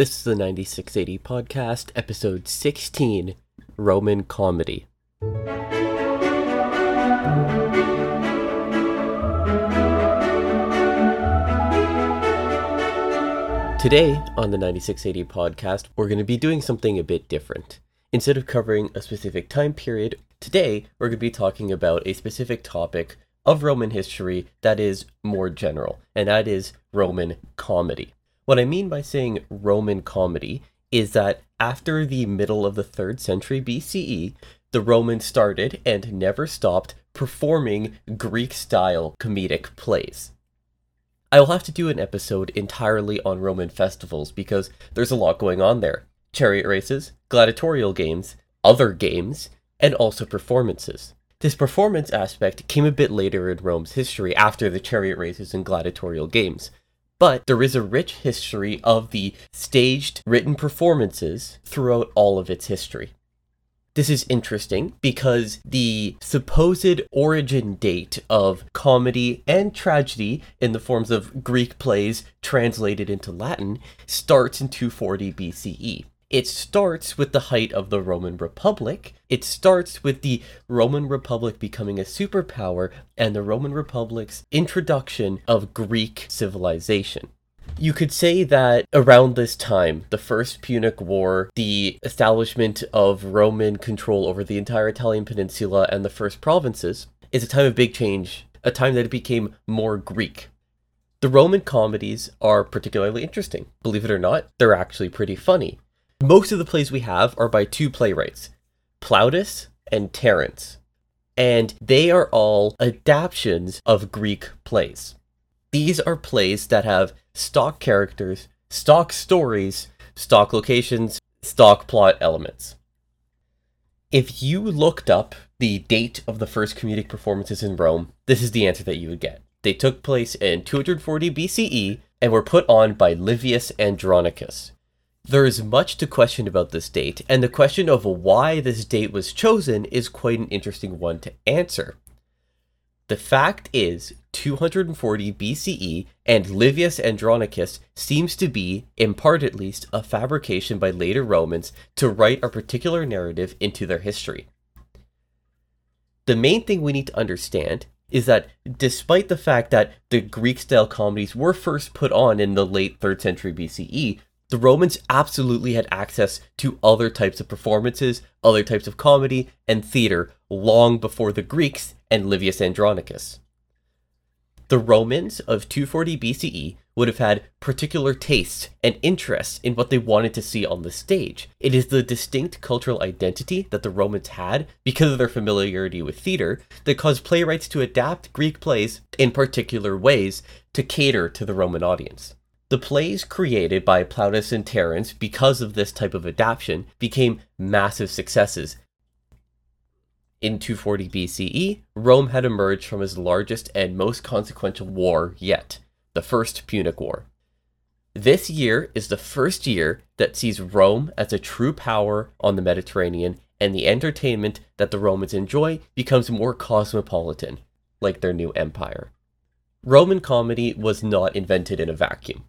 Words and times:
This 0.00 0.16
is 0.16 0.24
the 0.24 0.34
96AD 0.34 1.20
podcast, 1.20 1.90
episode 1.94 2.48
16 2.48 3.34
Roman 3.76 4.22
Comedy. 4.22 4.86
Today 13.78 14.22
on 14.38 14.50
the 14.50 14.56
96AD 14.56 15.26
podcast, 15.26 15.88
we're 15.94 16.08
going 16.08 16.16
to 16.16 16.24
be 16.24 16.38
doing 16.38 16.62
something 16.62 16.98
a 16.98 17.04
bit 17.04 17.28
different. 17.28 17.78
Instead 18.10 18.38
of 18.38 18.46
covering 18.46 18.88
a 18.94 19.02
specific 19.02 19.50
time 19.50 19.74
period, 19.74 20.14
today 20.40 20.86
we're 20.98 21.08
going 21.08 21.18
to 21.18 21.20
be 21.20 21.30
talking 21.30 21.70
about 21.70 22.06
a 22.06 22.14
specific 22.14 22.62
topic 22.62 23.18
of 23.44 23.62
Roman 23.62 23.90
history 23.90 24.46
that 24.62 24.80
is 24.80 25.04
more 25.22 25.50
general, 25.50 25.98
and 26.14 26.26
that 26.26 26.48
is 26.48 26.72
Roman 26.90 27.36
comedy. 27.56 28.14
What 28.44 28.58
I 28.58 28.64
mean 28.64 28.88
by 28.88 29.02
saying 29.02 29.40
Roman 29.48 30.02
comedy 30.02 30.62
is 30.90 31.12
that 31.12 31.42
after 31.58 32.04
the 32.04 32.26
middle 32.26 32.66
of 32.66 32.74
the 32.74 32.84
3rd 32.84 33.20
century 33.20 33.60
BCE, 33.60 34.34
the 34.72 34.80
Romans 34.80 35.24
started 35.24 35.80
and 35.84 36.12
never 36.12 36.46
stopped 36.46 36.94
performing 37.12 37.98
Greek 38.16 38.52
style 38.52 39.14
comedic 39.20 39.74
plays. 39.76 40.32
I 41.32 41.38
will 41.38 41.46
have 41.46 41.62
to 41.64 41.72
do 41.72 41.88
an 41.88 42.00
episode 42.00 42.50
entirely 42.50 43.20
on 43.22 43.40
Roman 43.40 43.68
festivals 43.68 44.32
because 44.32 44.70
there's 44.94 45.12
a 45.12 45.16
lot 45.16 45.38
going 45.38 45.60
on 45.60 45.80
there 45.80 46.06
chariot 46.32 46.66
races, 46.66 47.12
gladiatorial 47.28 47.92
games, 47.92 48.36
other 48.62 48.92
games, 48.92 49.50
and 49.80 49.94
also 49.94 50.24
performances. 50.24 51.14
This 51.40 51.54
performance 51.54 52.10
aspect 52.10 52.68
came 52.68 52.84
a 52.84 52.92
bit 52.92 53.10
later 53.10 53.48
in 53.50 53.58
Rome's 53.58 53.92
history 53.92 54.36
after 54.36 54.68
the 54.68 54.78
chariot 54.78 55.18
races 55.18 55.54
and 55.54 55.64
gladiatorial 55.64 56.26
games. 56.26 56.70
But 57.20 57.46
there 57.46 57.62
is 57.62 57.76
a 57.76 57.82
rich 57.82 58.14
history 58.14 58.80
of 58.82 59.10
the 59.10 59.34
staged 59.52 60.22
written 60.26 60.54
performances 60.54 61.58
throughout 61.66 62.10
all 62.14 62.38
of 62.38 62.48
its 62.48 62.68
history. 62.68 63.10
This 63.92 64.08
is 64.08 64.24
interesting 64.30 64.94
because 65.02 65.60
the 65.62 66.16
supposed 66.22 67.02
origin 67.12 67.74
date 67.74 68.20
of 68.30 68.64
comedy 68.72 69.44
and 69.46 69.74
tragedy 69.74 70.42
in 70.60 70.72
the 70.72 70.78
forms 70.78 71.10
of 71.10 71.44
Greek 71.44 71.78
plays 71.78 72.24
translated 72.40 73.10
into 73.10 73.30
Latin 73.30 73.80
starts 74.06 74.62
in 74.62 74.68
240 74.68 75.32
BCE. 75.34 76.04
It 76.30 76.46
starts 76.46 77.18
with 77.18 77.32
the 77.32 77.50
height 77.50 77.72
of 77.72 77.90
the 77.90 78.00
Roman 78.00 78.36
Republic. 78.36 79.14
It 79.28 79.42
starts 79.42 80.04
with 80.04 80.22
the 80.22 80.42
Roman 80.68 81.08
Republic 81.08 81.58
becoming 81.58 81.98
a 81.98 82.04
superpower 82.04 82.92
and 83.18 83.34
the 83.34 83.42
Roman 83.42 83.74
Republic's 83.74 84.44
introduction 84.52 85.40
of 85.48 85.74
Greek 85.74 86.26
civilization. 86.28 87.30
You 87.80 87.92
could 87.92 88.12
say 88.12 88.44
that 88.44 88.84
around 88.92 89.34
this 89.34 89.56
time, 89.56 90.04
the 90.10 90.18
First 90.18 90.62
Punic 90.62 91.00
War, 91.00 91.50
the 91.56 91.98
establishment 92.04 92.84
of 92.92 93.24
Roman 93.24 93.76
control 93.78 94.28
over 94.28 94.44
the 94.44 94.56
entire 94.56 94.88
Italian 94.88 95.24
peninsula 95.24 95.88
and 95.90 96.04
the 96.04 96.08
first 96.08 96.40
provinces, 96.40 97.08
is 97.32 97.42
a 97.42 97.48
time 97.48 97.66
of 97.66 97.74
big 97.74 97.92
change, 97.92 98.46
a 98.62 98.70
time 98.70 98.94
that 98.94 99.06
it 99.06 99.10
became 99.10 99.56
more 99.66 99.96
Greek. 99.96 100.46
The 101.22 101.28
Roman 101.28 101.62
comedies 101.62 102.30
are 102.40 102.62
particularly 102.62 103.24
interesting. 103.24 103.66
Believe 103.82 104.04
it 104.04 104.12
or 104.12 104.18
not, 104.18 104.48
they're 104.58 104.74
actually 104.74 105.08
pretty 105.08 105.34
funny. 105.34 105.80
Most 106.22 106.52
of 106.52 106.58
the 106.58 106.66
plays 106.66 106.92
we 106.92 107.00
have 107.00 107.34
are 107.38 107.48
by 107.48 107.64
two 107.64 107.88
playwrights, 107.88 108.50
Plautus 109.00 109.68
and 109.90 110.12
Terence, 110.12 110.76
and 111.34 111.72
they 111.80 112.10
are 112.10 112.28
all 112.30 112.76
adaptations 112.78 113.80
of 113.86 114.12
Greek 114.12 114.50
plays. 114.64 115.14
These 115.70 115.98
are 116.00 116.16
plays 116.16 116.66
that 116.66 116.84
have 116.84 117.14
stock 117.32 117.80
characters, 117.80 118.48
stock 118.68 119.14
stories, 119.14 119.88
stock 120.14 120.52
locations, 120.52 121.20
stock 121.40 121.86
plot 121.86 122.16
elements. 122.20 122.76
If 124.12 124.42
you 124.42 124.60
looked 124.60 125.08
up 125.08 125.34
the 125.58 125.78
date 125.78 126.22
of 126.26 126.38
the 126.38 126.46
first 126.46 126.76
comedic 126.76 127.08
performances 127.08 127.62
in 127.62 127.76
Rome, 127.76 128.12
this 128.26 128.42
is 128.42 128.50
the 128.50 128.66
answer 128.66 128.84
that 128.84 128.98
you 128.98 129.08
would 129.08 129.20
get. 129.20 129.40
They 129.62 129.72
took 129.72 130.02
place 130.02 130.34
in 130.34 130.64
240 130.64 131.30
BCE 131.30 132.00
and 132.20 132.30
were 132.30 132.42
put 132.42 132.66
on 132.68 132.92
by 132.92 133.14
Livius 133.14 133.72
Andronicus. 133.78 134.72
There 135.24 135.44
is 135.44 135.62
much 135.62 135.96
to 135.98 136.06
question 136.06 136.48
about 136.48 136.70
this 136.70 136.88
date, 136.88 137.22
and 137.28 137.42
the 137.42 137.48
question 137.48 137.88
of 137.88 138.04
why 138.04 138.60
this 138.60 138.84
date 138.84 139.12
was 139.12 139.32
chosen 139.32 139.84
is 139.86 140.08
quite 140.08 140.38
an 140.38 140.48
interesting 140.48 140.98
one 140.98 141.20
to 141.20 141.32
answer. 141.46 141.96
The 143.08 143.16
fact 143.16 143.68
is, 143.72 144.14
240 144.32 145.32
BCE 145.32 146.06
and 146.24 146.46
Livius 146.46 147.00
Andronicus 147.00 147.80
seems 147.96 148.36
to 148.36 148.48
be, 148.48 148.86
in 148.96 149.14
part 149.14 149.42
at 149.42 149.56
least, 149.56 149.86
a 149.92 150.02
fabrication 150.02 150.78
by 150.78 150.90
later 150.90 151.24
Romans 151.24 151.72
to 151.96 152.08
write 152.08 152.42
a 152.42 152.48
particular 152.48 153.04
narrative 153.04 153.56
into 153.60 153.86
their 153.86 153.98
history. 153.98 154.46
The 156.26 156.36
main 156.36 156.64
thing 156.64 156.82
we 156.82 156.92
need 156.92 157.08
to 157.08 157.18
understand 157.18 157.86
is 158.10 158.26
that 158.26 158.46
despite 158.78 159.28
the 159.28 159.36
fact 159.36 159.70
that 159.72 159.92
the 160.10 160.20
Greek 160.20 160.60
style 160.60 160.86
comedies 160.86 161.34
were 161.34 161.52
first 161.52 161.94
put 161.94 162.12
on 162.12 162.38
in 162.38 162.54
the 162.54 162.66
late 162.66 163.00
3rd 163.00 163.20
century 163.20 163.52
BCE, 163.52 164.20
the 164.50 164.58
Romans 164.58 164.98
absolutely 165.08 165.74
had 165.74 165.86
access 165.90 166.40
to 166.58 166.78
other 166.82 167.08
types 167.08 167.40
of 167.40 167.48
performances, 167.48 168.22
other 168.42 168.62
types 168.62 168.86
of 168.86 168.96
comedy, 168.96 169.48
and 169.66 169.84
theater 169.84 170.32
long 170.50 170.98
before 170.98 171.32
the 171.32 171.42
Greeks 171.42 171.94
and 172.10 172.26
Livius 172.26 172.60
Andronicus. 172.60 173.38
The 174.68 174.78
Romans 174.78 175.40
of 175.40 175.68
240 175.68 176.16
BCE 176.18 176.76
would 176.96 177.08
have 177.08 177.18
had 177.18 177.44
particular 177.60 178.12
tastes 178.12 178.68
and 178.82 178.98
interests 179.02 179.58
in 179.62 179.74
what 179.74 179.90
they 179.90 179.98
wanted 179.98 180.34
to 180.34 180.42
see 180.42 180.66
on 180.66 180.82
the 180.82 180.90
stage. 180.90 181.48
It 181.58 181.74
is 181.74 181.86
the 181.86 182.02
distinct 182.02 182.60
cultural 182.60 183.02
identity 183.02 183.66
that 183.70 183.82
the 183.82 183.90
Romans 183.90 184.28
had 184.28 184.66
because 184.84 185.12
of 185.12 185.18
their 185.18 185.28
familiarity 185.28 186.02
with 186.02 186.20
theater 186.20 186.60
that 186.84 186.98
caused 186.98 187.24
playwrights 187.24 187.68
to 187.68 187.80
adapt 187.80 188.32
Greek 188.32 188.60
plays 188.60 189.00
in 189.18 189.30
particular 189.30 189.96
ways 189.96 190.42
to 190.72 190.82
cater 190.82 191.28
to 191.28 191.44
the 191.44 191.54
Roman 191.54 191.82
audience. 191.82 192.34
The 192.70 192.78
plays 192.78 193.24
created 193.24 193.84
by 193.84 194.04
Plautus 194.04 194.52
and 194.52 194.64
Terence 194.64 195.12
because 195.12 195.60
of 195.60 195.74
this 195.74 195.90
type 195.90 196.14
of 196.14 196.24
adaptation 196.24 196.86
became 197.00 197.40
massive 197.58 198.12
successes. 198.12 198.76
In 200.40 200.60
240 200.60 201.08
BCE, 201.08 201.80
Rome 201.96 202.28
had 202.28 202.44
emerged 202.44 202.86
from 202.86 203.02
its 203.02 203.18
largest 203.18 203.70
and 203.74 203.98
most 203.98 204.22
consequential 204.22 204.86
war 204.86 205.34
yet, 205.38 205.80
the 206.14 206.22
First 206.22 206.68
Punic 206.68 207.00
War. 207.00 207.24
This 208.14 208.48
year 208.48 208.92
is 208.94 209.08
the 209.08 209.16
first 209.16 209.66
year 209.66 210.02
that 210.16 210.36
sees 210.36 210.60
Rome 210.60 211.10
as 211.18 211.32
a 211.32 211.40
true 211.40 211.72
power 211.72 212.30
on 212.38 212.54
the 212.54 212.62
Mediterranean, 212.62 213.40
and 213.58 213.74
the 213.74 213.88
entertainment 213.88 214.60
that 214.76 214.92
the 214.92 214.98
Romans 215.00 215.34
enjoy 215.34 215.80
becomes 215.96 216.30
more 216.30 216.54
cosmopolitan, 216.54 217.58
like 218.00 218.20
their 218.20 218.32
new 218.32 218.50
empire. 218.52 219.10
Roman 219.82 220.20
comedy 220.20 220.72
was 220.72 221.02
not 221.02 221.34
invented 221.34 221.80
in 221.80 221.88
a 221.88 221.94
vacuum. 221.94 222.44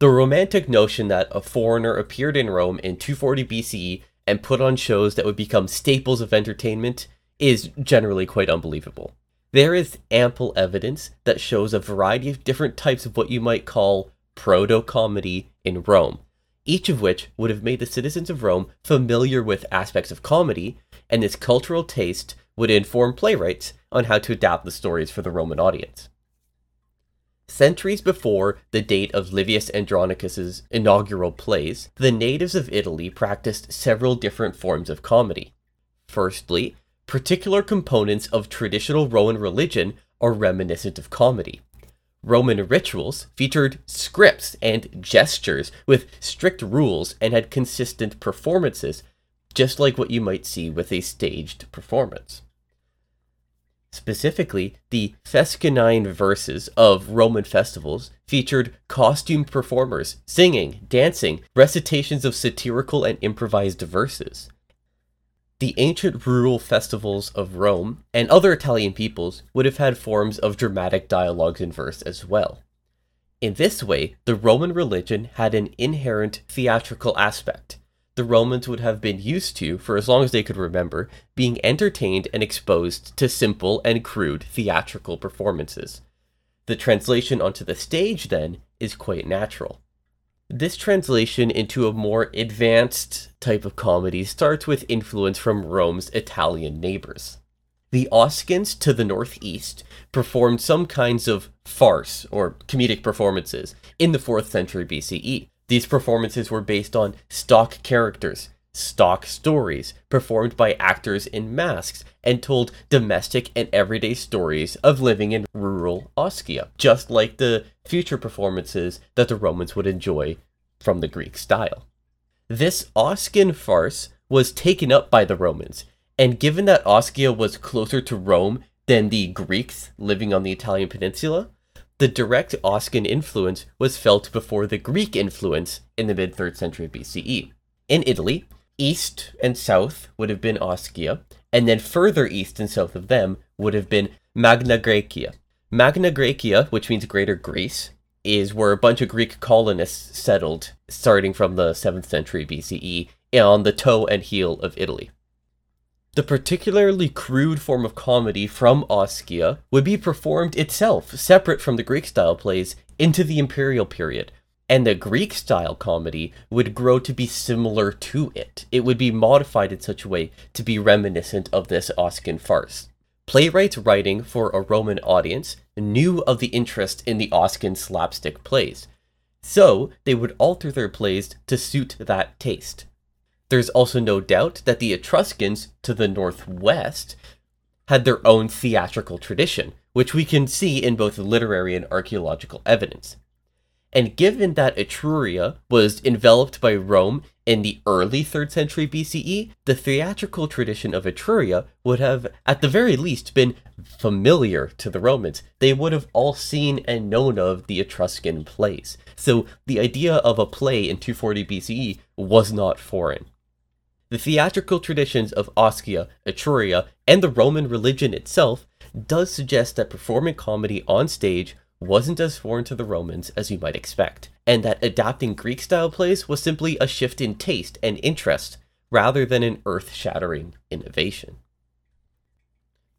The 0.00 0.08
romantic 0.08 0.68
notion 0.68 1.06
that 1.08 1.28
a 1.30 1.40
foreigner 1.40 1.94
appeared 1.94 2.36
in 2.36 2.50
Rome 2.50 2.80
in 2.80 2.96
240 2.96 3.44
BCE 3.44 4.02
and 4.26 4.42
put 4.42 4.60
on 4.60 4.74
shows 4.74 5.14
that 5.14 5.24
would 5.24 5.36
become 5.36 5.68
staples 5.68 6.20
of 6.20 6.34
entertainment 6.34 7.06
is 7.38 7.70
generally 7.80 8.26
quite 8.26 8.50
unbelievable. 8.50 9.14
There 9.52 9.72
is 9.72 9.98
ample 10.10 10.52
evidence 10.56 11.10
that 11.22 11.40
shows 11.40 11.72
a 11.72 11.78
variety 11.78 12.28
of 12.28 12.42
different 12.42 12.76
types 12.76 13.06
of 13.06 13.16
what 13.16 13.30
you 13.30 13.40
might 13.40 13.66
call 13.66 14.10
proto 14.34 14.82
comedy 14.82 15.52
in 15.62 15.84
Rome, 15.84 16.18
each 16.64 16.88
of 16.88 17.00
which 17.00 17.28
would 17.36 17.50
have 17.50 17.62
made 17.62 17.78
the 17.78 17.86
citizens 17.86 18.28
of 18.28 18.42
Rome 18.42 18.66
familiar 18.82 19.44
with 19.44 19.64
aspects 19.70 20.10
of 20.10 20.22
comedy, 20.22 20.76
and 21.08 21.22
this 21.22 21.36
cultural 21.36 21.84
taste 21.84 22.34
would 22.56 22.70
inform 22.70 23.14
playwrights 23.14 23.74
on 23.92 24.04
how 24.04 24.18
to 24.18 24.32
adapt 24.32 24.64
the 24.64 24.72
stories 24.72 25.12
for 25.12 25.22
the 25.22 25.30
Roman 25.30 25.60
audience. 25.60 26.08
Centuries 27.48 28.00
before 28.00 28.58
the 28.70 28.80
date 28.80 29.14
of 29.14 29.32
Livius 29.32 29.70
Andronicus's 29.74 30.62
inaugural 30.70 31.30
plays, 31.30 31.90
the 31.96 32.10
natives 32.10 32.54
of 32.54 32.72
Italy 32.72 33.10
practiced 33.10 33.72
several 33.72 34.16
different 34.16 34.56
forms 34.56 34.88
of 34.88 35.02
comedy. 35.02 35.52
Firstly, 36.08 36.74
particular 37.06 37.62
components 37.62 38.26
of 38.28 38.48
traditional 38.48 39.08
Roman 39.08 39.38
religion 39.38 39.94
are 40.20 40.32
reminiscent 40.32 40.98
of 40.98 41.10
comedy. 41.10 41.60
Roman 42.22 42.66
rituals 42.66 43.26
featured 43.36 43.78
scripts 43.86 44.56
and 44.62 44.88
gestures 45.00 45.70
with 45.86 46.06
strict 46.20 46.62
rules 46.62 47.14
and 47.20 47.34
had 47.34 47.50
consistent 47.50 48.18
performances, 48.20 49.02
just 49.52 49.78
like 49.78 49.98
what 49.98 50.10
you 50.10 50.22
might 50.22 50.46
see 50.46 50.70
with 50.70 50.90
a 50.90 51.02
staged 51.02 51.70
performance. 51.70 52.40
Specifically, 53.94 54.74
the 54.90 55.14
Fescennine 55.24 56.08
verses 56.12 56.66
of 56.76 57.10
Roman 57.10 57.44
festivals 57.44 58.10
featured 58.26 58.74
costumed 58.88 59.52
performers, 59.52 60.16
singing, 60.26 60.80
dancing, 60.88 61.42
recitations 61.54 62.24
of 62.24 62.34
satirical 62.34 63.04
and 63.04 63.18
improvised 63.20 63.80
verses. 63.82 64.48
The 65.60 65.74
ancient 65.76 66.26
rural 66.26 66.58
festivals 66.58 67.30
of 67.36 67.54
Rome 67.54 68.02
and 68.12 68.28
other 68.30 68.52
Italian 68.52 68.94
peoples 68.94 69.44
would 69.54 69.64
have 69.64 69.76
had 69.76 69.96
forms 69.96 70.40
of 70.40 70.56
dramatic 70.56 71.08
dialogues 71.08 71.60
in 71.60 71.70
verse 71.70 72.02
as 72.02 72.26
well. 72.26 72.64
In 73.40 73.54
this 73.54 73.80
way, 73.80 74.16
the 74.24 74.34
Roman 74.34 74.72
religion 74.72 75.30
had 75.34 75.54
an 75.54 75.72
inherent 75.78 76.42
theatrical 76.48 77.16
aspect. 77.16 77.78
The 78.16 78.24
Romans 78.24 78.68
would 78.68 78.80
have 78.80 79.00
been 79.00 79.20
used 79.20 79.56
to, 79.56 79.76
for 79.78 79.96
as 79.96 80.08
long 80.08 80.22
as 80.22 80.30
they 80.30 80.44
could 80.44 80.56
remember, 80.56 81.08
being 81.34 81.58
entertained 81.64 82.28
and 82.32 82.42
exposed 82.42 83.16
to 83.16 83.28
simple 83.28 83.80
and 83.84 84.04
crude 84.04 84.44
theatrical 84.44 85.16
performances. 85.16 86.00
The 86.66 86.76
translation 86.76 87.42
onto 87.42 87.64
the 87.64 87.74
stage, 87.74 88.28
then, 88.28 88.58
is 88.78 88.94
quite 88.94 89.26
natural. 89.26 89.80
This 90.48 90.76
translation 90.76 91.50
into 91.50 91.88
a 91.88 91.92
more 91.92 92.30
advanced 92.34 93.30
type 93.40 93.64
of 93.64 93.76
comedy 93.76 94.24
starts 94.24 94.66
with 94.66 94.84
influence 94.88 95.38
from 95.38 95.64
Rome's 95.64 96.08
Italian 96.10 96.80
neighbors. 96.80 97.38
The 97.90 98.08
Oscans 98.12 98.78
to 98.80 98.92
the 98.92 99.04
northeast 99.04 99.84
performed 100.12 100.60
some 100.60 100.86
kinds 100.86 101.26
of 101.26 101.48
farce 101.64 102.26
or 102.30 102.56
comedic 102.68 103.02
performances 103.02 103.74
in 103.98 104.12
the 104.12 104.18
4th 104.18 104.46
century 104.46 104.84
BCE. 104.84 105.48
These 105.68 105.86
performances 105.86 106.50
were 106.50 106.60
based 106.60 106.94
on 106.94 107.14
stock 107.28 107.82
characters, 107.82 108.50
stock 108.74 109.24
stories 109.24 109.94
performed 110.10 110.56
by 110.56 110.74
actors 110.74 111.26
in 111.26 111.54
masks 111.54 112.04
and 112.22 112.42
told 112.42 112.72
domestic 112.90 113.50
and 113.56 113.68
everyday 113.72 114.14
stories 114.14 114.76
of 114.76 115.00
living 115.00 115.32
in 115.32 115.46
rural 115.54 116.10
Oskia, 116.16 116.68
just 116.76 117.08
like 117.08 117.36
the 117.36 117.64
future 117.86 118.18
performances 118.18 119.00
that 119.14 119.28
the 119.28 119.36
Romans 119.36 119.74
would 119.74 119.86
enjoy 119.86 120.36
from 120.80 121.00
the 121.00 121.08
Greek 121.08 121.38
style. 121.38 121.86
This 122.48 122.90
Oscan 122.94 123.54
farce 123.54 124.10
was 124.28 124.52
taken 124.52 124.92
up 124.92 125.10
by 125.10 125.24
the 125.24 125.36
Romans, 125.36 125.84
and 126.18 126.38
given 126.38 126.66
that 126.66 126.84
Oskia 126.84 127.34
was 127.34 127.56
closer 127.56 128.00
to 128.02 128.16
Rome 128.16 128.64
than 128.86 129.08
the 129.08 129.28
Greeks 129.28 129.92
living 129.96 130.34
on 130.34 130.42
the 130.42 130.52
Italian 130.52 130.88
peninsula, 130.88 131.48
the 131.98 132.08
direct 132.08 132.54
Oscan 132.64 133.06
influence 133.06 133.66
was 133.78 133.96
felt 133.96 134.32
before 134.32 134.66
the 134.66 134.78
Greek 134.78 135.14
influence 135.14 135.80
in 135.96 136.06
the 136.06 136.14
mid 136.14 136.34
3rd 136.34 136.56
century 136.56 136.88
BCE. 136.88 137.52
In 137.88 138.02
Italy, 138.06 138.44
east 138.78 139.32
and 139.42 139.56
south 139.56 140.08
would 140.16 140.30
have 140.30 140.40
been 140.40 140.56
Oskia, 140.56 141.20
and 141.52 141.68
then 141.68 141.78
further 141.78 142.26
east 142.26 142.58
and 142.58 142.68
south 142.68 142.96
of 142.96 143.08
them 143.08 143.36
would 143.58 143.74
have 143.74 143.88
been 143.88 144.10
Magna 144.34 144.78
Graecia. 144.78 145.34
Magna 145.70 146.10
Graecia, 146.10 146.66
which 146.70 146.88
means 146.88 147.04
Greater 147.06 147.36
Greece, 147.36 147.90
is 148.24 148.54
where 148.54 148.72
a 148.72 148.76
bunch 148.76 149.00
of 149.00 149.08
Greek 149.08 149.38
colonists 149.38 150.18
settled 150.18 150.72
starting 150.88 151.32
from 151.32 151.56
the 151.56 151.72
7th 151.72 152.06
century 152.06 152.44
BCE 152.44 153.08
on 153.34 153.62
the 153.62 153.72
toe 153.72 154.06
and 154.06 154.22
heel 154.22 154.54
of 154.60 154.76
Italy. 154.76 155.10
The 156.14 156.22
particularly 156.22 157.08
crude 157.08 157.60
form 157.60 157.84
of 157.84 157.96
comedy 157.96 158.46
from 158.46 158.84
Oskia 158.88 159.58
would 159.72 159.82
be 159.82 159.96
performed 159.96 160.56
itself, 160.56 161.10
separate 161.18 161.60
from 161.60 161.74
the 161.74 161.82
Greek 161.82 162.06
style 162.06 162.36
plays, 162.36 162.76
into 163.00 163.24
the 163.24 163.40
imperial 163.40 163.84
period, 163.84 164.30
and 164.68 164.86
the 164.86 164.94
Greek 164.94 165.34
style 165.34 165.74
comedy 165.74 166.32
would 166.50 166.72
grow 166.72 167.00
to 167.00 167.12
be 167.12 167.26
similar 167.26 167.90
to 167.90 168.30
it. 168.36 168.64
It 168.70 168.84
would 168.84 168.96
be 168.96 169.10
modified 169.10 169.72
in 169.72 169.80
such 169.80 170.04
a 170.04 170.08
way 170.08 170.30
to 170.52 170.62
be 170.62 170.78
reminiscent 170.78 171.48
of 171.52 171.66
this 171.66 171.90
Oscan 171.98 172.40
farce. 172.40 172.88
Playwrights 173.26 173.78
writing 173.78 174.22
for 174.22 174.50
a 174.50 174.60
Roman 174.60 175.00
audience 175.00 175.56
knew 175.76 176.22
of 176.28 176.38
the 176.38 176.48
interest 176.48 177.02
in 177.06 177.18
the 177.18 177.28
Oscan 177.32 177.76
slapstick 177.76 178.44
plays, 178.44 178.86
so 179.42 179.90
they 180.04 180.14
would 180.14 180.36
alter 180.38 180.70
their 180.70 180.88
plays 180.88 181.30
to 181.48 181.58
suit 181.58 181.96
that 181.98 182.38
taste. 182.38 182.84
There's 183.54 183.70
also 183.70 184.00
no 184.00 184.20
doubt 184.20 184.62
that 184.64 184.80
the 184.80 184.92
Etruscans 184.92 185.68
to 185.82 185.94
the 185.94 186.08
northwest 186.08 187.14
had 187.86 188.04
their 188.04 188.18
own 188.26 188.48
theatrical 188.48 189.16
tradition, 189.16 189.74
which 189.92 190.12
we 190.12 190.24
can 190.24 190.48
see 190.48 190.82
in 190.82 190.96
both 190.96 191.18
literary 191.18 191.76
and 191.76 191.86
archaeological 191.88 192.62
evidence. 192.66 193.16
And 193.92 194.16
given 194.16 194.54
that 194.54 194.76
Etruria 194.76 195.58
was 195.70 196.04
enveloped 196.04 196.60
by 196.60 196.74
Rome 196.74 197.22
in 197.46 197.62
the 197.62 197.80
early 197.86 198.24
3rd 198.24 198.50
century 198.50 198.88
BCE, 198.88 199.52
the 199.66 199.76
theatrical 199.76 200.48
tradition 200.48 200.92
of 200.92 201.04
Etruria 201.04 201.66
would 201.84 202.00
have, 202.00 202.26
at 202.44 202.60
the 202.60 202.66
very 202.66 202.96
least, 202.96 203.34
been 203.34 203.54
familiar 204.00 204.66
to 204.78 204.90
the 204.90 204.98
Romans. 204.98 205.44
They 205.60 205.72
would 205.72 205.92
have 205.92 206.08
all 206.12 206.34
seen 206.34 206.80
and 206.88 207.08
known 207.08 207.38
of 207.38 207.68
the 207.68 207.78
Etruscan 207.78 208.44
plays. 208.44 208.98
So 209.14 209.46
the 209.66 209.78
idea 209.78 210.16
of 210.16 210.40
a 210.40 210.44
play 210.44 210.90
in 210.90 210.96
240 210.96 211.44
BCE 211.44 211.98
was 212.16 212.52
not 212.52 212.80
foreign. 212.80 213.26
The 214.10 214.18
theatrical 214.18 214.80
traditions 214.80 215.32
of 215.32 215.50
Oskia, 215.56 216.08
Etruria, 216.26 216.86
and 217.06 217.22
the 217.22 217.28
Roman 217.28 217.68
religion 217.68 218.14
itself 218.14 218.66
does 218.94 219.30
suggest 219.30 219.76
that 219.76 219.90
performing 219.90 220.34
comedy 220.34 220.84
on 220.86 221.08
stage 221.08 221.56
wasn't 221.80 222.20
as 222.20 222.38
foreign 222.38 222.64
to 222.64 222.74
the 222.74 222.84
Romans 222.84 223.30
as 223.30 223.50
you 223.50 223.58
might 223.58 223.76
expect, 223.76 224.28
and 224.46 224.62
that 224.62 224.82
adapting 224.82 225.34
Greek 225.34 225.60
style 225.60 225.90
plays 225.90 226.28
was 226.28 226.42
simply 226.42 226.76
a 226.80 226.86
shift 226.86 227.20
in 227.20 227.34
taste 227.34 227.78
and 227.82 227.98
interest 228.02 228.58
rather 228.90 229.26
than 229.26 229.42
an 229.42 229.60
earth 229.66 229.92
shattering 229.92 230.54
innovation. 230.70 231.36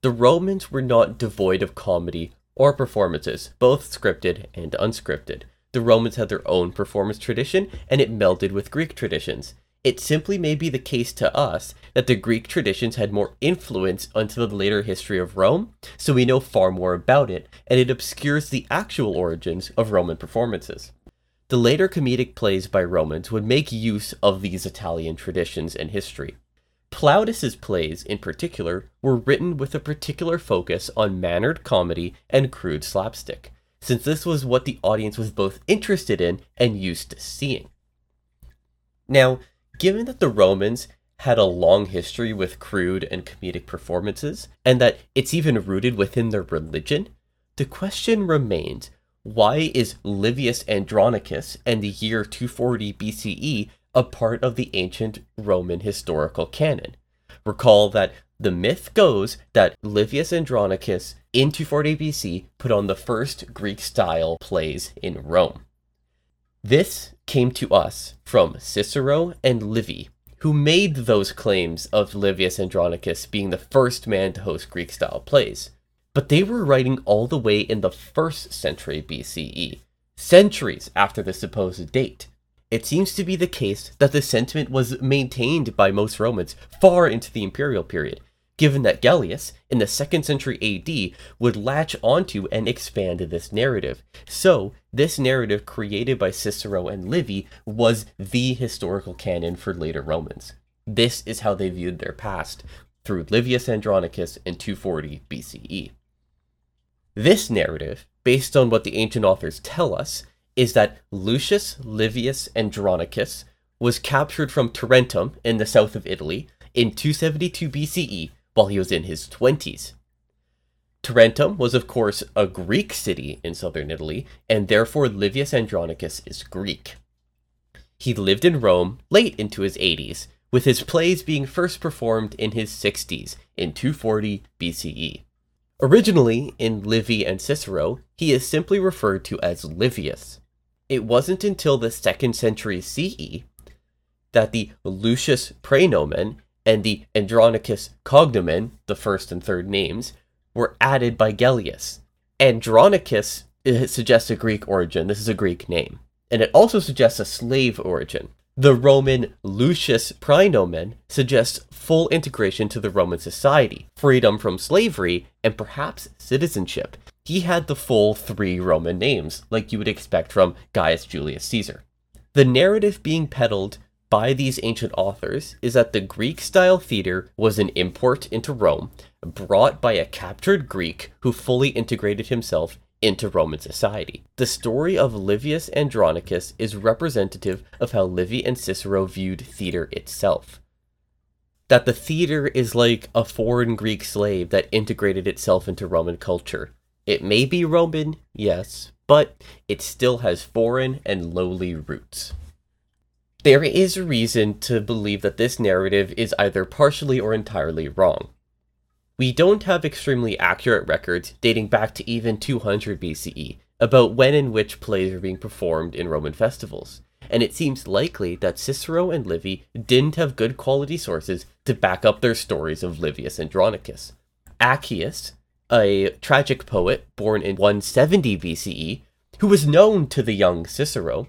The 0.02 0.12
Romans 0.12 0.72
were 0.72 0.82
not 0.82 1.18
devoid 1.18 1.64
of 1.64 1.74
comedy 1.74 2.34
or 2.56 2.74
performances, 2.74 3.52
both 3.60 3.90
scripted 3.90 4.46
and 4.54 4.74
unscripted. 4.74 5.44
The 5.72 5.82
Romans 5.82 6.16
had 6.16 6.30
their 6.30 6.48
own 6.48 6.72
performance 6.72 7.20
tradition, 7.20 7.70
and 7.90 8.00
it 8.00 8.12
melded 8.12 8.52
with 8.52 8.72
Greek 8.72 8.96
traditions. 8.96 9.56
It 9.86 10.00
simply 10.00 10.40
may 10.40 10.56
be 10.56 10.70
the 10.70 10.80
case 10.80 11.14
to 11.14 11.32
us 11.38 11.76
that 11.94 12.08
the 12.08 12.16
Greek 12.16 12.48
traditions 12.48 12.96
had 12.96 13.14
more 13.14 13.36
influence 13.40 14.10
onto 14.16 14.44
the 14.44 14.56
later 14.56 14.82
history 14.82 15.20
of 15.20 15.38
Rome, 15.38 15.76
so 15.96 16.12
we 16.12 16.26
know 16.26 16.40
far 16.40 16.72
more 16.72 16.96
about 16.96 17.30
it, 17.30 17.48
and 17.68 17.80
it 17.80 17.92
obscures 17.92 18.50
the 18.50 18.66
actual 18.72 19.16
origins 19.16 19.70
of 19.78 19.92
Roman 19.92 20.18
performances. 20.18 20.92
The 21.50 21.58
later 21.58 21.88
comedic 21.88 22.34
plays 22.34 22.66
by 22.66 22.84
Romans 22.84 23.32
would 23.32 23.46
make 23.46 23.72
use 23.72 24.16
of 24.24 24.42
these 24.42 24.66
Italian 24.66 25.16
traditions 25.18 25.76
and 25.76 25.92
history. 25.92 26.36
Plautus's 26.90 27.56
plays, 27.56 28.02
in 28.02 28.18
particular, 28.18 28.90
were 29.04 29.18
written 29.18 29.56
with 29.56 29.76
a 29.76 29.80
particular 29.80 30.40
focus 30.40 30.90
on 30.98 31.22
mannered 31.22 31.64
comedy 31.64 32.16
and 32.28 32.52
crude 32.52 32.84
slapstick, 32.84 33.54
since 33.82 34.04
this 34.04 34.26
was 34.26 34.44
what 34.44 34.66
the 34.66 34.80
audience 34.82 35.20
was 35.20 35.30
both 35.30 35.60
interested 35.68 36.22
in 36.22 36.40
and 36.58 36.82
used 36.82 37.12
to 37.12 37.20
seeing. 37.20 37.70
Now, 39.08 39.40
Given 39.78 40.06
that 40.06 40.20
the 40.20 40.30
Romans 40.30 40.88
had 41.20 41.38
a 41.38 41.44
long 41.44 41.88
history 41.88 42.34
with 42.34 42.60
crude 42.60 43.06
and 43.06 43.26
comedic 43.26 43.66
performances, 43.66 44.48
and 44.64 44.80
that 44.82 45.00
it's 45.16 45.34
even 45.34 45.64
rooted 45.64 45.96
within 45.96 46.30
their 46.30 46.44
religion, 46.44 47.10
the 47.56 47.66
question 47.66 48.28
remains 48.28 48.92
why 49.24 49.72
is 49.74 49.96
Livius 50.04 50.64
Andronicus 50.68 51.58
and 51.66 51.82
the 51.82 51.90
year 51.90 52.24
240 52.24 52.94
BCE 52.94 53.70
a 53.96 54.04
part 54.04 54.44
of 54.44 54.56
the 54.56 54.70
ancient 54.74 55.20
Roman 55.36 55.80
historical 55.80 56.46
canon? 56.46 56.96
Recall 57.44 57.90
that 57.90 58.14
the 58.40 58.52
myth 58.52 58.94
goes 58.94 59.38
that 59.54 59.76
Livius 59.82 60.32
Andronicus 60.32 61.16
in 61.34 61.52
240 61.52 61.96
BC 61.96 62.46
put 62.60 62.72
on 62.72 62.86
the 62.86 62.96
first 62.96 63.52
Greek 63.54 63.80
style 63.80 64.38
plays 64.40 64.94
in 65.02 65.24
Rome. 65.24 65.66
This 66.64 67.15
came 67.26 67.52
to 67.52 67.70
us 67.70 68.14
from 68.24 68.56
Cicero 68.60 69.34
and 69.44 69.64
Livy, 69.64 70.10
who 70.40 70.54
made 70.54 70.96
those 70.96 71.32
claims 71.32 71.88
of 71.88 72.14
Livius 72.14 72.60
Andronicus 72.60 73.26
being 73.26 73.50
the 73.50 73.58
first 73.58 74.08
man 74.08 74.34
to 74.34 74.42
host 74.42 74.70
Greek 74.70 74.92
style 74.92 75.22
plays. 75.26 75.72
But 76.14 76.30
they 76.30 76.44
were 76.44 76.64
writing 76.64 77.00
all 77.06 77.28
the 77.28 77.38
way 77.38 77.60
in 77.60 77.82
the 77.82 77.92
first 77.92 78.54
century 78.54 79.02
BCE, 79.02 79.80
centuries 80.16 80.92
after 80.96 81.22
the 81.22 81.34
supposed 81.34 81.92
date. 81.92 82.28
It 82.72 82.86
seems 82.86 83.16
to 83.16 83.24
be 83.24 83.36
the 83.36 83.48
case 83.48 83.92
that 84.00 84.12
the 84.12 84.22
sentiment 84.22 84.70
was 84.70 85.02
maintained 85.02 85.76
by 85.76 85.92
most 85.92 86.20
Romans 86.20 86.56
far 86.82 87.08
into 87.08 87.32
the 87.32 87.44
imperial 87.44 87.84
period, 87.84 88.22
given 88.58 88.84
that 88.84 89.02
Gellius, 89.02 89.52
in 89.70 89.80
the 89.80 89.86
2nd 89.86 90.24
century 90.24 90.58
AD, 90.62 91.18
would 91.40 91.56
latch 91.56 91.96
onto 92.02 92.48
and 92.52 92.68
expand 92.68 93.20
this 93.20 93.52
narrative. 93.52 94.04
So, 94.28 94.74
this 94.94 95.20
narrative 95.20 95.66
created 95.66 96.18
by 96.18 96.32
Cicero 96.32 96.88
and 96.88 97.10
Livy 97.10 97.48
was 97.66 98.06
the 98.18 98.54
historical 98.54 99.14
canon 99.14 99.56
for 99.56 99.74
later 99.74 100.02
Romans. 100.02 100.54
This 100.88 101.24
is 101.26 101.42
how 101.42 101.54
they 101.54 101.70
viewed 101.70 102.00
their 102.00 102.14
past, 102.14 102.64
through 103.04 103.26
Livius 103.30 103.70
Andronicus 103.70 104.38
in 104.46 104.56
240 104.56 105.22
BCE. 105.30 105.92
This 107.14 107.50
narrative, 107.50 108.06
based 108.24 108.58
on 108.58 108.70
what 108.70 108.84
the 108.84 108.98
ancient 108.98 109.26
authors 109.26 109.60
tell 109.60 109.96
us, 109.96 110.24
is 110.56 110.74
that 110.74 110.98
Lucius 111.12 111.78
Livius 111.84 112.50
Andronicus 112.56 113.46
was 113.80 114.00
captured 114.00 114.52
from 114.52 114.70
Tarentum 114.70 115.34
in 115.44 115.58
the 115.58 115.66
south 115.66 115.96
of 115.96 116.08
Italy 116.08 116.48
in 116.74 116.92
272 116.92 117.70
BCE 117.70 118.32
while 118.56 118.68
he 118.68 118.80
was 118.80 118.92
in 118.92 119.04
his 119.04 119.28
20s. 119.28 119.94
Tarentum 121.04 121.58
was, 121.58 121.76
of 121.76 121.86
course, 121.86 122.24
a 122.36 122.48
Greek 122.48 122.92
city 122.92 123.40
in 123.44 123.54
southern 123.54 123.92
Italy, 123.92 124.26
and 124.50 124.68
therefore 124.68 125.08
Livius 125.08 125.54
Andronicus 125.54 126.24
is 126.26 126.42
Greek. 126.42 126.96
He 128.00 128.16
lived 128.16 128.44
in 128.44 128.60
Rome 128.60 128.98
late 129.12 129.36
into 129.38 129.62
his 129.62 129.78
80s, 129.78 130.26
with 130.52 130.66
his 130.66 130.82
plays 130.82 131.22
being 131.22 131.46
first 131.46 131.80
performed 131.80 132.34
in 132.36 132.52
his 132.52 132.72
60s 132.72 133.36
in 133.56 133.74
240 133.74 134.44
BCE. 134.60 135.22
Originally, 135.82 136.54
in 136.58 136.82
Livy 136.82 137.26
and 137.26 137.42
Cicero, 137.42 138.00
he 138.16 138.32
is 138.32 138.48
simply 138.48 138.80
referred 138.80 139.26
to 139.26 139.40
as 139.42 139.66
Livius. 139.66 140.40
It 140.88 141.04
wasn't 141.04 141.44
until 141.44 141.78
the 141.78 141.90
2nd 141.90 142.34
century 142.34 142.80
CE 142.80 143.44
that 144.32 144.52
the 144.52 144.72
Lucius 144.84 145.54
praenomen 145.62 146.38
and 146.66 146.84
the 146.84 147.04
Andronicus 147.14 147.92
cognomen, 148.04 148.72
the 148.88 148.96
first 148.96 149.32
and 149.32 149.44
third 149.44 149.70
names, 149.70 150.14
were 150.54 150.76
added 150.82 151.18
by 151.18 151.32
Gellius. 151.32 152.00
Andronicus 152.40 153.44
suggests 153.88 154.30
a 154.30 154.36
Greek 154.36 154.68
origin. 154.68 155.08
This 155.08 155.20
is 155.20 155.28
a 155.28 155.34
Greek 155.34 155.70
name. 155.70 156.00
And 156.32 156.42
it 156.42 156.52
also 156.54 156.80
suggests 156.80 157.20
a 157.20 157.26
slave 157.26 157.80
origin. 157.80 158.30
The 158.58 158.74
Roman 158.74 159.34
Lucius 159.44 160.14
praenomen 160.14 160.94
suggests 161.10 161.66
full 161.72 162.08
integration 162.10 162.70
to 162.70 162.80
the 162.80 162.90
Roman 162.90 163.20
society, 163.20 163.88
freedom 163.98 164.38
from 164.38 164.58
slavery, 164.58 165.28
and 165.44 165.58
perhaps 165.58 166.08
citizenship. 166.18 166.96
He 167.26 167.42
had 167.42 167.68
the 167.68 167.76
full 167.76 168.14
three 168.14 168.60
Roman 168.60 168.98
names, 168.98 169.44
like 169.50 169.72
you 169.72 169.78
would 169.78 169.88
expect 169.90 170.32
from 170.32 170.56
Gaius 170.72 171.06
Julius 171.06 171.44
Caesar. 171.46 171.84
The 172.34 172.46
narrative 172.46 173.04
being 173.04 173.28
peddled 173.28 173.78
by 174.10 174.34
these 174.34 174.60
ancient 174.64 174.94
authors 174.98 175.56
is 175.62 175.74
that 175.74 175.94
the 175.94 176.02
Greek 176.02 176.40
style 176.40 176.78
theater 176.78 177.30
was 177.38 177.60
an 177.60 177.70
import 177.70 178.28
into 178.28 178.54
Rome, 178.54 178.92
brought 179.22 179.82
by 179.82 179.94
a 179.94 180.06
captured 180.06 180.70
Greek 180.70 181.12
who 181.22 181.32
fully 181.32 181.70
integrated 181.70 182.28
himself 182.28 182.78
into 183.02 183.30
Roman 183.30 183.60
society. 183.60 184.24
The 184.38 184.46
story 184.46 184.98
of 184.98 185.14
Livius 185.14 185.70
Andronicus 185.76 186.54
is 186.58 186.76
representative 186.76 187.64
of 187.80 187.92
how 187.92 188.04
Livy 188.04 188.44
and 188.46 188.58
Cicero 188.58 189.06
viewed 189.06 189.42
theater 189.42 189.90
itself. 189.92 190.62
That 191.68 191.86
the 191.86 191.94
theater 191.94 192.48
is 192.48 192.76
like 192.76 193.10
a 193.14 193.26
foreign 193.26 193.76
Greek 193.76 194.04
slave 194.04 194.50
that 194.50 194.70
integrated 194.72 195.28
itself 195.28 195.68
into 195.68 195.88
Roman 195.88 196.18
culture. 196.18 196.72
It 197.06 197.24
may 197.24 197.46
be 197.46 197.66
Roman, 197.66 198.16
yes, 198.34 198.92
but 199.08 199.44
it 199.68 199.82
still 199.82 200.20
has 200.20 200.44
foreign 200.44 201.00
and 201.06 201.34
lowly 201.34 201.76
roots. 201.76 202.34
There 203.46 203.64
is 203.64 203.96
a 203.96 204.04
reason 204.04 204.58
to 204.62 204.82
believe 204.82 205.22
that 205.22 205.38
this 205.38 205.60
narrative 205.60 206.12
is 206.18 206.34
either 206.40 206.66
partially 206.66 207.20
or 207.20 207.32
entirely 207.32 207.88
wrong. 207.88 208.30
We 209.20 209.32
don't 209.32 209.62
have 209.66 209.86
extremely 209.86 210.36
accurate 210.40 210.88
records 210.88 211.36
dating 211.42 211.68
back 211.68 211.94
to 211.94 212.10
even 212.10 212.38
200 212.38 213.00
BCE 213.00 213.60
about 213.80 214.16
when 214.16 214.34
and 214.34 214.52
which 214.52 214.80
plays 214.80 215.14
are 215.14 215.20
being 215.20 215.38
performed 215.38 215.94
in 215.94 216.08
Roman 216.08 216.34
festivals, 216.34 217.04
and 217.30 217.44
it 217.44 217.54
seems 217.54 217.88
likely 217.88 218.36
that 218.38 218.58
Cicero 218.58 219.12
and 219.12 219.28
Livy 219.28 219.68
didn't 219.80 220.16
have 220.16 220.36
good 220.36 220.58
quality 220.58 220.98
sources 220.98 221.46
to 221.66 221.76
back 221.76 222.04
up 222.04 222.22
their 222.22 222.34
stories 222.34 222.82
of 222.82 222.98
Livius 222.98 223.40
Andronicus. 223.40 224.14
Accius, 224.60 225.34
a 225.72 226.10
tragic 226.20 226.66
poet 226.66 227.06
born 227.16 227.44
in 227.44 227.58
170 227.58 228.40
BCE, 228.40 229.02
who 229.38 229.46
was 229.46 229.68
known 229.68 230.08
to 230.08 230.24
the 230.24 230.34
young 230.34 230.66
Cicero, 230.66 231.28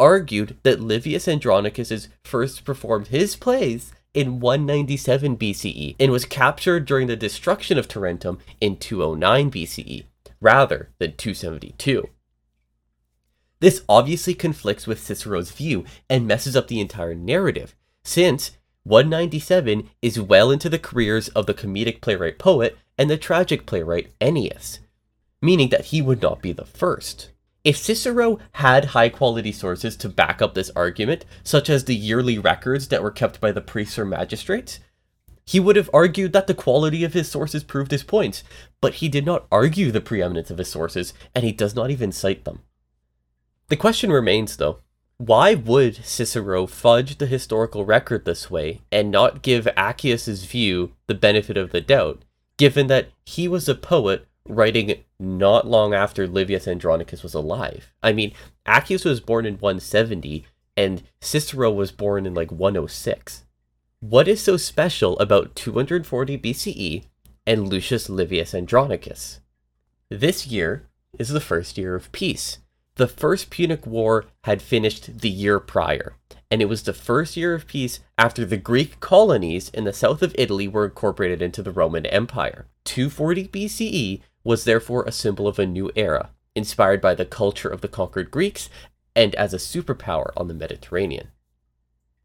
argued 0.00 0.56
that 0.62 0.80
Livius 0.80 1.28
Andronicus 1.28 2.08
first 2.24 2.64
performed 2.64 3.08
his 3.08 3.36
plays 3.36 3.92
in 4.14 4.40
197 4.40 5.36
BCE 5.36 5.94
and 6.00 6.10
was 6.10 6.24
captured 6.24 6.86
during 6.86 7.06
the 7.06 7.14
destruction 7.14 7.78
of 7.78 7.86
Tarentum 7.86 8.38
in 8.60 8.76
209 8.76 9.50
BCE, 9.50 10.04
rather 10.40 10.88
than 10.98 11.16
272. 11.16 12.08
This 13.60 13.84
obviously 13.88 14.34
conflicts 14.34 14.86
with 14.86 14.98
Cicero's 14.98 15.50
view 15.50 15.84
and 16.08 16.26
messes 16.26 16.56
up 16.56 16.68
the 16.68 16.80
entire 16.80 17.14
narrative, 17.14 17.76
since 18.02 18.52
197 18.84 19.90
is 20.00 20.18
well 20.18 20.50
into 20.50 20.70
the 20.70 20.78
careers 20.78 21.28
of 21.28 21.44
the 21.44 21.54
comedic 21.54 22.00
playwright 22.00 22.38
poet 22.38 22.78
and 22.96 23.10
the 23.10 23.18
tragic 23.18 23.66
playwright 23.66 24.10
Ennius, 24.18 24.78
meaning 25.42 25.68
that 25.68 25.86
he 25.86 26.00
would 26.00 26.22
not 26.22 26.40
be 26.40 26.52
the 26.52 26.64
first. 26.64 27.29
If 27.62 27.76
Cicero 27.76 28.38
had 28.52 28.86
high 28.86 29.10
quality 29.10 29.52
sources 29.52 29.96
to 29.98 30.08
back 30.08 30.40
up 30.40 30.54
this 30.54 30.70
argument, 30.74 31.24
such 31.44 31.68
as 31.68 31.84
the 31.84 31.94
yearly 31.94 32.38
records 32.38 32.88
that 32.88 33.02
were 33.02 33.10
kept 33.10 33.40
by 33.40 33.52
the 33.52 33.60
priests 33.60 33.98
or 33.98 34.06
magistrates, 34.06 34.80
he 35.44 35.60
would 35.60 35.76
have 35.76 35.90
argued 35.92 36.32
that 36.32 36.46
the 36.46 36.54
quality 36.54 37.04
of 37.04 37.12
his 37.12 37.28
sources 37.28 37.64
proved 37.64 37.90
his 37.90 38.04
points, 38.04 38.44
but 38.80 38.94
he 38.94 39.08
did 39.08 39.26
not 39.26 39.46
argue 39.52 39.90
the 39.90 40.00
preeminence 40.00 40.50
of 40.50 40.58
his 40.58 40.68
sources, 40.68 41.12
and 41.34 41.44
he 41.44 41.52
does 41.52 41.74
not 41.74 41.90
even 41.90 42.12
cite 42.12 42.44
them. 42.44 42.60
The 43.68 43.76
question 43.76 44.10
remains, 44.10 44.56
though 44.56 44.80
why 45.20 45.54
would 45.54 45.96
Cicero 45.96 46.66
fudge 46.66 47.18
the 47.18 47.26
historical 47.26 47.84
record 47.84 48.24
this 48.24 48.50
way 48.50 48.80
and 48.90 49.10
not 49.10 49.42
give 49.42 49.68
Accius's 49.76 50.44
view 50.44 50.92
the 51.08 51.14
benefit 51.14 51.58
of 51.58 51.72
the 51.72 51.82
doubt, 51.82 52.24
given 52.56 52.86
that 52.86 53.10
he 53.26 53.46
was 53.46 53.68
a 53.68 53.74
poet 53.74 54.26
writing 54.50 55.02
not 55.18 55.66
long 55.66 55.94
after 55.94 56.26
Livius 56.26 56.68
Andronicus 56.68 57.22
was 57.22 57.34
alive. 57.34 57.92
I 58.02 58.12
mean, 58.12 58.32
Accius 58.66 59.04
was 59.04 59.20
born 59.20 59.46
in 59.46 59.54
170 59.54 60.44
and 60.76 61.02
Cicero 61.20 61.70
was 61.70 61.92
born 61.92 62.26
in 62.26 62.34
like 62.34 62.50
106. 62.50 63.44
What 64.00 64.28
is 64.28 64.40
so 64.40 64.56
special 64.56 65.18
about 65.18 65.54
240 65.54 66.38
BCE 66.38 67.04
and 67.46 67.68
Lucius 67.68 68.08
Livius 68.08 68.54
Andronicus? 68.54 69.40
This 70.08 70.46
year 70.46 70.88
is 71.18 71.28
the 71.28 71.40
first 71.40 71.76
year 71.76 71.94
of 71.94 72.10
peace. 72.12 72.58
The 72.96 73.06
First 73.06 73.50
Punic 73.50 73.86
War 73.86 74.26
had 74.44 74.60
finished 74.60 75.20
the 75.20 75.28
year 75.28 75.58
prior, 75.58 76.14
and 76.50 76.60
it 76.60 76.68
was 76.68 76.82
the 76.82 76.92
first 76.92 77.36
year 77.36 77.54
of 77.54 77.66
peace 77.66 78.00
after 78.18 78.44
the 78.44 78.56
Greek 78.56 79.00
colonies 79.00 79.70
in 79.70 79.84
the 79.84 79.92
south 79.92 80.22
of 80.22 80.34
Italy 80.36 80.68
were 80.68 80.84
incorporated 80.84 81.40
into 81.40 81.62
the 81.62 81.70
Roman 81.70 82.04
Empire. 82.06 82.66
240 82.84 83.48
BCE 83.48 84.20
was 84.44 84.64
therefore 84.64 85.04
a 85.04 85.12
symbol 85.12 85.46
of 85.46 85.58
a 85.58 85.66
new 85.66 85.90
era, 85.94 86.30
inspired 86.54 87.00
by 87.00 87.14
the 87.14 87.24
culture 87.24 87.68
of 87.68 87.80
the 87.80 87.88
conquered 87.88 88.30
Greeks 88.30 88.68
and 89.14 89.34
as 89.34 89.52
a 89.52 89.58
superpower 89.58 90.30
on 90.36 90.48
the 90.48 90.54
Mediterranean. 90.54 91.28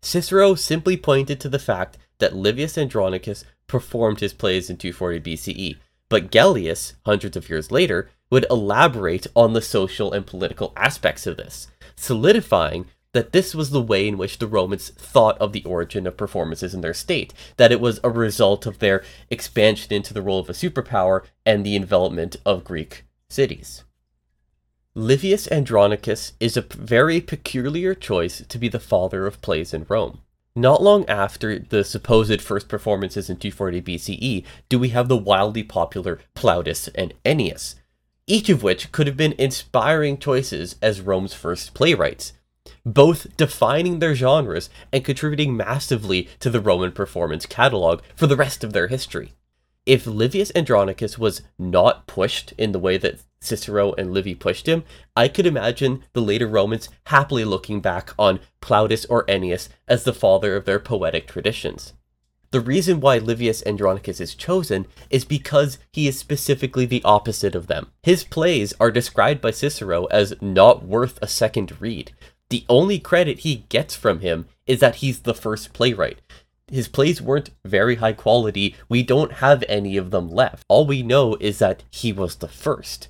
Cicero 0.02 0.56
simply 0.56 0.98
pointed 0.98 1.40
to 1.40 1.50
the 1.50 1.60
fact 1.60 1.98
that 2.20 2.36
Livius 2.36 2.78
Andronicus 2.78 3.44
performed 3.68 4.20
his 4.20 4.34
plays 4.34 4.70
in 4.70 4.78
240 4.78 5.20
BCE, 5.20 5.78
but 6.10 6.32
Gellius, 6.32 6.94
hundreds 7.06 7.36
of 7.36 7.50
years 7.50 7.72
later, 7.72 8.10
would 8.30 8.46
elaborate 8.50 9.28
on 9.36 9.54
the 9.54 9.62
social 9.62 10.12
and 10.12 10.26
political 10.26 10.74
aspects 10.76 11.26
of 11.26 11.38
this, 11.38 11.68
solidifying 11.96 12.86
that 13.16 13.32
this 13.32 13.56
was 13.56 13.70
the 13.70 13.82
way 13.82 14.10
in 14.10 14.18
which 14.18 14.40
the 14.40 14.48
Romans 14.48 14.90
thought 14.90 15.38
of 15.38 15.54
the 15.54 15.64
origin 15.64 16.06
of 16.06 16.18
performances 16.18 16.74
in 16.74 16.82
their 16.82 16.94
state, 16.94 17.34
that 17.56 17.72
it 17.72 17.80
was 17.80 17.98
a 18.04 18.10
result 18.10 18.66
of 18.66 18.80
their 18.80 19.06
expansion 19.30 19.94
into 19.94 20.14
the 20.14 20.22
role 20.22 20.40
of 20.40 20.50
a 20.50 20.54
superpower 20.54 21.24
and 21.46 21.66
the 21.66 21.78
envelopment 21.78 22.36
of 22.46 22.66
Greek 22.66 23.06
cities. 23.30 23.86
Livius 24.96 25.50
Andronicus 25.50 26.34
is 26.42 26.58
a 26.58 26.62
very 26.62 27.22
peculiar 27.22 27.96
choice 27.96 28.44
to 28.50 28.58
be 28.58 28.68
the 28.68 28.82
father 28.82 29.26
of 29.26 29.42
plays 29.42 29.74
in 29.74 29.86
Rome. 29.88 30.20
Not 30.54 30.84
long 30.84 31.08
after 31.10 31.58
the 31.58 31.86
supposed 31.86 32.42
first 32.42 32.68
performances 32.68 33.30
in 33.30 33.38
240 33.38 33.82
BCE 33.82 34.44
do 34.68 34.78
we 34.78 34.90
have 34.90 35.08
the 35.08 35.16
wildly 35.16 35.64
popular 35.64 36.20
Plautus 36.36 36.90
and 36.96 37.14
Ennius, 37.24 37.76
each 38.28 38.50
of 38.50 38.62
which 38.62 38.92
could 38.92 39.08
have 39.08 39.16
been 39.16 39.36
inspiring 39.38 40.18
choices 40.18 40.76
as 40.82 41.00
Rome's 41.00 41.34
first 41.34 41.74
playwrights, 41.74 42.34
both 42.86 43.36
defining 43.36 44.00
their 44.00 44.16
genres 44.16 44.70
and 44.94 45.04
contributing 45.04 45.58
massively 45.58 46.30
to 46.40 46.50
the 46.50 46.62
Roman 46.62 46.92
performance 46.92 47.46
catalog 47.46 48.02
for 48.16 48.28
the 48.28 48.36
rest 48.36 48.64
of 48.64 48.74
their 48.74 48.88
history. 48.88 49.34
If 49.86 50.08
Livius 50.08 50.52
Andronicus 50.56 51.20
was 51.20 51.42
not 51.60 52.08
pushed 52.08 52.54
in 52.58 52.72
the 52.72 52.80
way 52.80 52.98
that 52.98 53.20
Cicero 53.40 53.94
and 53.94 54.12
Livy 54.12 54.34
pushed 54.34 54.68
him, 54.68 54.84
I 55.16 55.28
could 55.28 55.46
imagine 55.46 56.04
the 56.14 56.22
later 56.22 56.48
Romans 56.48 56.90
happily 57.06 57.46
looking 57.46 57.82
back 57.82 58.14
on 58.18 58.40
Plautus 58.62 59.06
or 59.10 59.26
Ennius 59.26 59.70
as 59.88 60.04
the 60.04 60.14
father 60.14 60.56
of 60.56 60.66
their 60.66 60.80
poetic 60.80 61.28
traditions. 61.28 61.94
The 62.52 62.62
reason 62.62 63.02
why 63.02 63.18
Livius 63.18 63.64
Andronicus 63.66 64.20
is 64.20 64.34
chosen 64.34 64.88
is 65.10 65.26
because 65.26 65.78
he 65.92 66.08
is 66.08 66.18
specifically 66.18 66.86
the 66.86 67.04
opposite 67.04 67.54
of 67.54 67.68
them. 67.68 67.92
His 68.02 68.24
plays 68.24 68.74
are 68.80 68.92
described 68.92 69.42
by 69.42 69.52
Cicero 69.52 70.06
as 70.06 70.34
not 70.42 70.86
worth 70.86 71.20
a 71.22 71.28
second 71.28 71.80
read, 71.82 72.14
the 72.50 72.66
only 72.70 73.00
credit 73.00 73.40
he 73.40 73.66
gets 73.70 73.96
from 73.96 74.20
him 74.20 74.46
is 74.68 74.80
that 74.80 74.96
he's 74.96 75.20
the 75.20 75.34
first 75.34 75.74
playwright. 75.74 76.20
His 76.68 76.88
plays 76.88 77.22
weren't 77.22 77.52
very 77.64 77.96
high 77.96 78.14
quality. 78.14 78.76
We 78.90 79.04
don't 79.04 79.34
have 79.34 79.64
any 79.68 79.98
of 79.98 80.12
them 80.12 80.30
left. 80.30 80.64
All 80.68 80.86
we 80.86 81.04
know 81.04 81.36
is 81.40 81.60
that 81.60 81.84
he 81.92 82.12
was 82.12 82.36
the 82.36 82.48
first. 82.48 83.10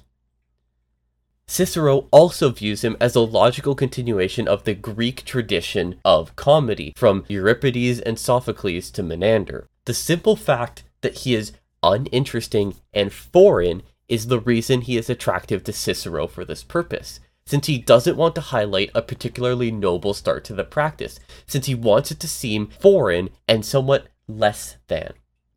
Cicero 1.48 2.08
also 2.12 2.50
views 2.50 2.84
him 2.84 2.98
as 3.00 3.16
a 3.16 3.20
logical 3.22 3.76
continuation 3.76 4.48
of 4.48 4.64
the 4.64 4.74
Greek 4.74 5.24
tradition 5.26 6.00
of 6.04 6.36
comedy, 6.36 6.92
from 6.96 7.24
Euripides 7.28 8.00
and 8.00 8.18
Sophocles 8.18 8.90
to 8.92 9.04
Menander. 9.04 9.68
The 9.86 9.94
simple 9.94 10.36
fact 10.36 10.84
that 11.02 11.20
he 11.20 11.36
is 11.36 11.54
uninteresting 11.84 12.76
and 12.94 13.14
foreign 13.14 13.84
is 14.08 14.28
the 14.28 14.40
reason 14.40 14.82
he 14.82 14.98
is 14.98 15.10
attractive 15.10 15.64
to 15.64 15.74
Cicero 15.74 16.28
for 16.28 16.46
this 16.46 16.64
purpose 16.64 17.20
since 17.46 17.68
he 17.68 17.78
doesn't 17.78 18.18
want 18.18 18.34
to 18.36 18.42
highlight 18.42 18.90
a 18.96 19.02
particularly 19.02 19.72
noble 19.72 20.14
start 20.14 20.44
to 20.44 20.54
the 20.54 20.64
practice, 20.64 21.20
since 21.46 21.68
he 21.68 21.76
wants 21.76 22.12
it 22.12 22.20
to 22.20 22.28
seem 22.28 22.68
foreign 22.80 23.30
and 23.48 23.64
somewhat 23.64 24.08
less 24.28 24.78
than. 24.88 25.14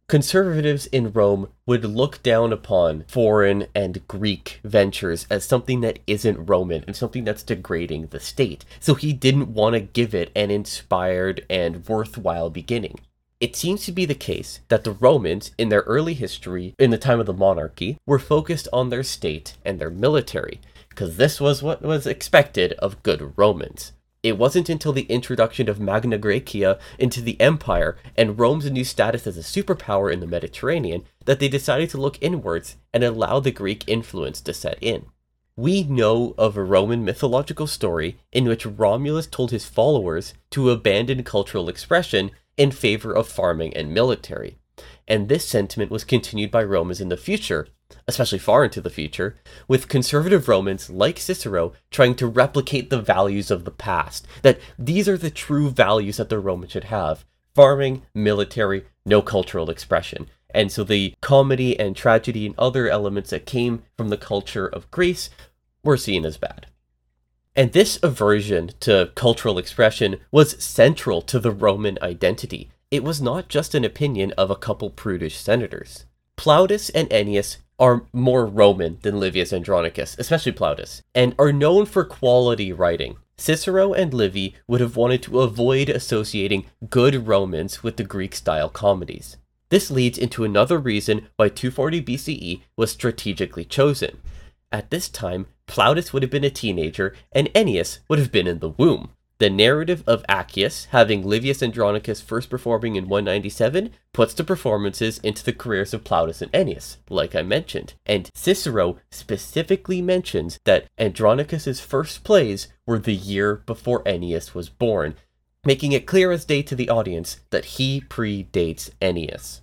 conservatives 0.09 0.87
in 0.87 1.12
Rome 1.12 1.49
would 1.66 1.85
look 1.85 2.23
down 2.23 2.50
upon 2.50 3.04
foreign 3.09 3.66
and 3.75 4.07
Greek 4.09 4.59
ventures 4.64 5.26
as 5.28 5.45
something 5.45 5.83
that 5.83 5.99
isn't 6.07 6.47
Roman 6.47 6.83
and 6.87 6.97
something 6.97 7.25
that's 7.25 7.42
degrading 7.42 8.07
the 8.07 8.18
state. 8.18 8.64
So 8.80 8.95
he 8.95 9.12
didn't 9.12 9.52
want 9.52 9.75
to 9.75 9.80
give 9.80 10.14
it 10.14 10.30
an 10.35 10.50
inspired 10.50 11.45
and 11.50 11.87
worthwhile 11.87 12.49
beginning. 12.49 13.00
It 13.38 13.54
seems 13.54 13.85
to 13.85 13.92
be 13.92 14.07
the 14.07 14.14
case 14.14 14.61
that 14.68 14.83
the 14.83 14.92
Romans, 14.92 15.52
in 15.59 15.68
their 15.68 15.83
early 15.83 16.14
history, 16.14 16.75
in 16.78 16.90
the 16.90 16.99
time 16.99 17.21
of 17.21 17.26
the 17.26 17.35
monarchy, 17.35 17.99
were 18.04 18.18
focused 18.18 18.66
on 18.73 18.88
their 18.88 19.04
state 19.04 19.57
and 19.64 19.78
their 19.78 19.90
military, 19.90 20.61
because 20.99 21.17
this 21.17 21.40
was 21.40 21.62
what 21.62 21.81
was 21.81 22.09
expected 22.09 22.73
of 22.81 23.05
good 23.05 23.33
Romans. 23.37 23.93
It 24.25 24.37
wasn't 24.37 24.69
until 24.69 24.93
the 24.93 25.02
introduction 25.02 25.69
of 25.69 25.78
Magna 25.78 26.19
Graecia 26.19 26.76
into 26.99 27.21
the 27.21 27.40
empire 27.40 27.97
and 28.17 28.37
Rome's 28.37 28.69
new 28.69 28.83
status 28.83 29.25
as 29.25 29.38
a 29.38 29.43
superpower 29.43 30.12
in 30.12 30.19
the 30.19 30.26
Mediterranean 30.26 31.05
that 31.25 31.38
they 31.38 31.47
decided 31.49 31.88
to 31.90 32.00
look 32.00 32.19
inwards 32.21 32.75
and 32.93 33.05
allow 33.05 33.38
the 33.38 33.52
Greek 33.52 33.85
influence 33.87 34.40
to 34.40 34.52
set 34.52 34.76
in. 34.81 35.07
We 35.55 35.85
know 35.85 36.35
of 36.37 36.57
a 36.57 36.64
Roman 36.64 37.05
mythological 37.05 37.69
story 37.69 38.19
in 38.33 38.47
which 38.47 38.67
Romulus 38.67 39.28
told 39.28 39.52
his 39.52 39.67
followers 39.67 40.35
to 40.50 40.71
abandon 40.71 41.23
cultural 41.23 41.69
expression 41.69 42.33
in 42.57 42.73
favor 42.73 43.12
of 43.12 43.28
farming 43.28 43.73
and 43.76 43.95
military. 43.95 44.59
And 45.09 45.29
this 45.29 45.49
sentiment 45.49 45.91
was 45.91 46.05
continued 46.05 46.50
by 46.50 46.62
Romans 46.62 47.00
in 47.00 47.09
the 47.09 47.17
future, 47.17 47.67
especially 48.07 48.38
far 48.38 48.62
into 48.62 48.83
the 48.83 48.91
future, 48.91 49.37
with 49.67 49.88
conservative 49.88 50.47
Romans 50.47 50.91
like 50.91 51.19
Cicero 51.19 51.73
trying 51.91 52.15
to 52.17 52.27
replicate 52.27 52.91
the 52.91 53.00
values 53.00 53.50
of 53.50 53.65
the 53.65 53.71
past. 53.71 54.29
That 54.43 54.61
these 54.79 55.09
are 55.09 55.17
the 55.17 55.31
true 55.31 55.71
values 55.71 56.19
that 56.19 56.29
the 56.29 56.38
Romans 56.38 56.73
should 56.73 56.85
have 56.85 57.25
farming, 57.55 58.03
military, 58.15 58.85
no 59.05 59.21
cultural 59.21 59.69
expression. 59.69 60.29
And 60.50 60.71
so 60.71 60.85
the 60.85 61.15
comedy 61.21 61.77
and 61.79 61.97
tragedy 61.97 62.47
and 62.47 62.55
other 62.57 62.88
elements 62.88 63.31
that 63.31 63.47
came 63.47 63.83
from 63.97 64.11
the 64.11 64.17
culture 64.17 64.69
of 64.69 64.91
Greece 64.93 65.29
were 65.83 65.97
seen 65.97 66.25
as 66.25 66.37
bad. 66.37 66.67
And 67.57 67.73
this 67.73 67.99
aversion 68.00 68.71
to 68.81 69.11
cultural 69.17 69.59
expression 69.59 70.21
was 70.31 70.62
central 70.62 71.21
to 71.23 71.41
the 71.41 71.50
Roman 71.50 71.99
identity. 72.00 72.71
It 72.90 73.04
was 73.04 73.21
not 73.21 73.49
just 73.49 73.75
an 73.75 73.85
opinion 73.85 74.33
of 74.33 74.50
a 74.50 74.57
couple 74.57 74.88
prudish 74.88 75.37
senators. 75.37 76.07
Plautus 76.38 76.90
and 76.95 77.11
Ennius 77.11 77.59
are 77.78 78.07
more 78.14 78.47
Roman 78.47 78.99
than 79.02 79.21
Livius 79.21 79.52
Andronicus, 79.52 80.16
especially 80.18 80.52
Plautus, 80.52 81.02
and 81.14 81.35
are 81.38 81.52
known 81.52 81.85
for 81.85 82.04
quality 82.04 82.73
writing. 82.73 83.16
Cicero 83.37 83.92
and 83.92 84.14
Livy 84.14 84.54
would 84.66 84.80
have 84.80 84.97
wanted 84.97 85.23
to 85.25 85.40
avoid 85.40 85.90
associating 85.90 86.64
good 86.88 87.26
Romans 87.28 87.83
with 87.83 87.99
the 87.99 88.04
Greek 88.04 88.35
style 88.35 88.71
comedies. 88.71 89.37
This 89.68 89.90
leads 89.90 90.16
into 90.16 90.45
another 90.45 90.78
reason 90.78 91.28
why 91.37 91.50
240 91.50 92.02
BCE 92.02 92.62
was 92.75 92.90
strategically 92.90 93.66
chosen. 93.66 94.16
At 94.73 94.90
this 94.90 95.11
time, 95.11 95.47
Plautus 95.66 96.14
would 96.14 96.23
have 96.23 96.33
been 96.33 96.42
a 96.42 96.50
teenager 96.50 97.14
and 97.33 97.52
Ennius 97.54 97.99
would 98.09 98.18
have 98.18 98.33
been 98.33 98.47
in 98.47 98.61
the 98.61 98.71
womb. 98.71 99.11
The 99.38 99.50
narrative 99.50 100.02
of 100.04 100.25
Accius 100.28 100.87
having 100.87 101.23
Livius 101.23 101.62
Andronicus 101.62 102.21
first 102.21 102.50
performing 102.50 102.97
in 102.97 103.09
197 103.09 103.90
puts 104.12 104.35
the 104.35 104.42
performances 104.42 105.18
into 105.18 105.45
the 105.45 105.52
careers 105.52 105.95
of 105.95 106.02
Plautus 106.02 106.42
and 106.42 106.50
Ennius, 106.50 106.97
like 107.09 107.37
I 107.37 107.42
mentioned. 107.42 107.95
And 108.04 108.30
Cicero 108.35 108.99
specifically 109.12 110.02
mentions 110.02 110.59
that 110.64 110.87
Andronicus's 110.99 111.78
first 111.78 112.25
plays 112.25 112.66
were 112.85 112.99
the 112.99 113.14
year 113.14 113.62
before 113.64 114.02
Ennius 114.02 114.54
was 114.54 114.68
born, 114.68 115.14
making 115.64 115.92
it 115.92 116.07
clear 116.07 116.33
as 116.33 116.45
day 116.45 116.62
to 116.62 116.75
the 116.75 116.90
audience 116.90 117.38
that 117.50 117.64
he 117.76 118.00
predates 118.00 118.90
Ennius. 119.00 119.61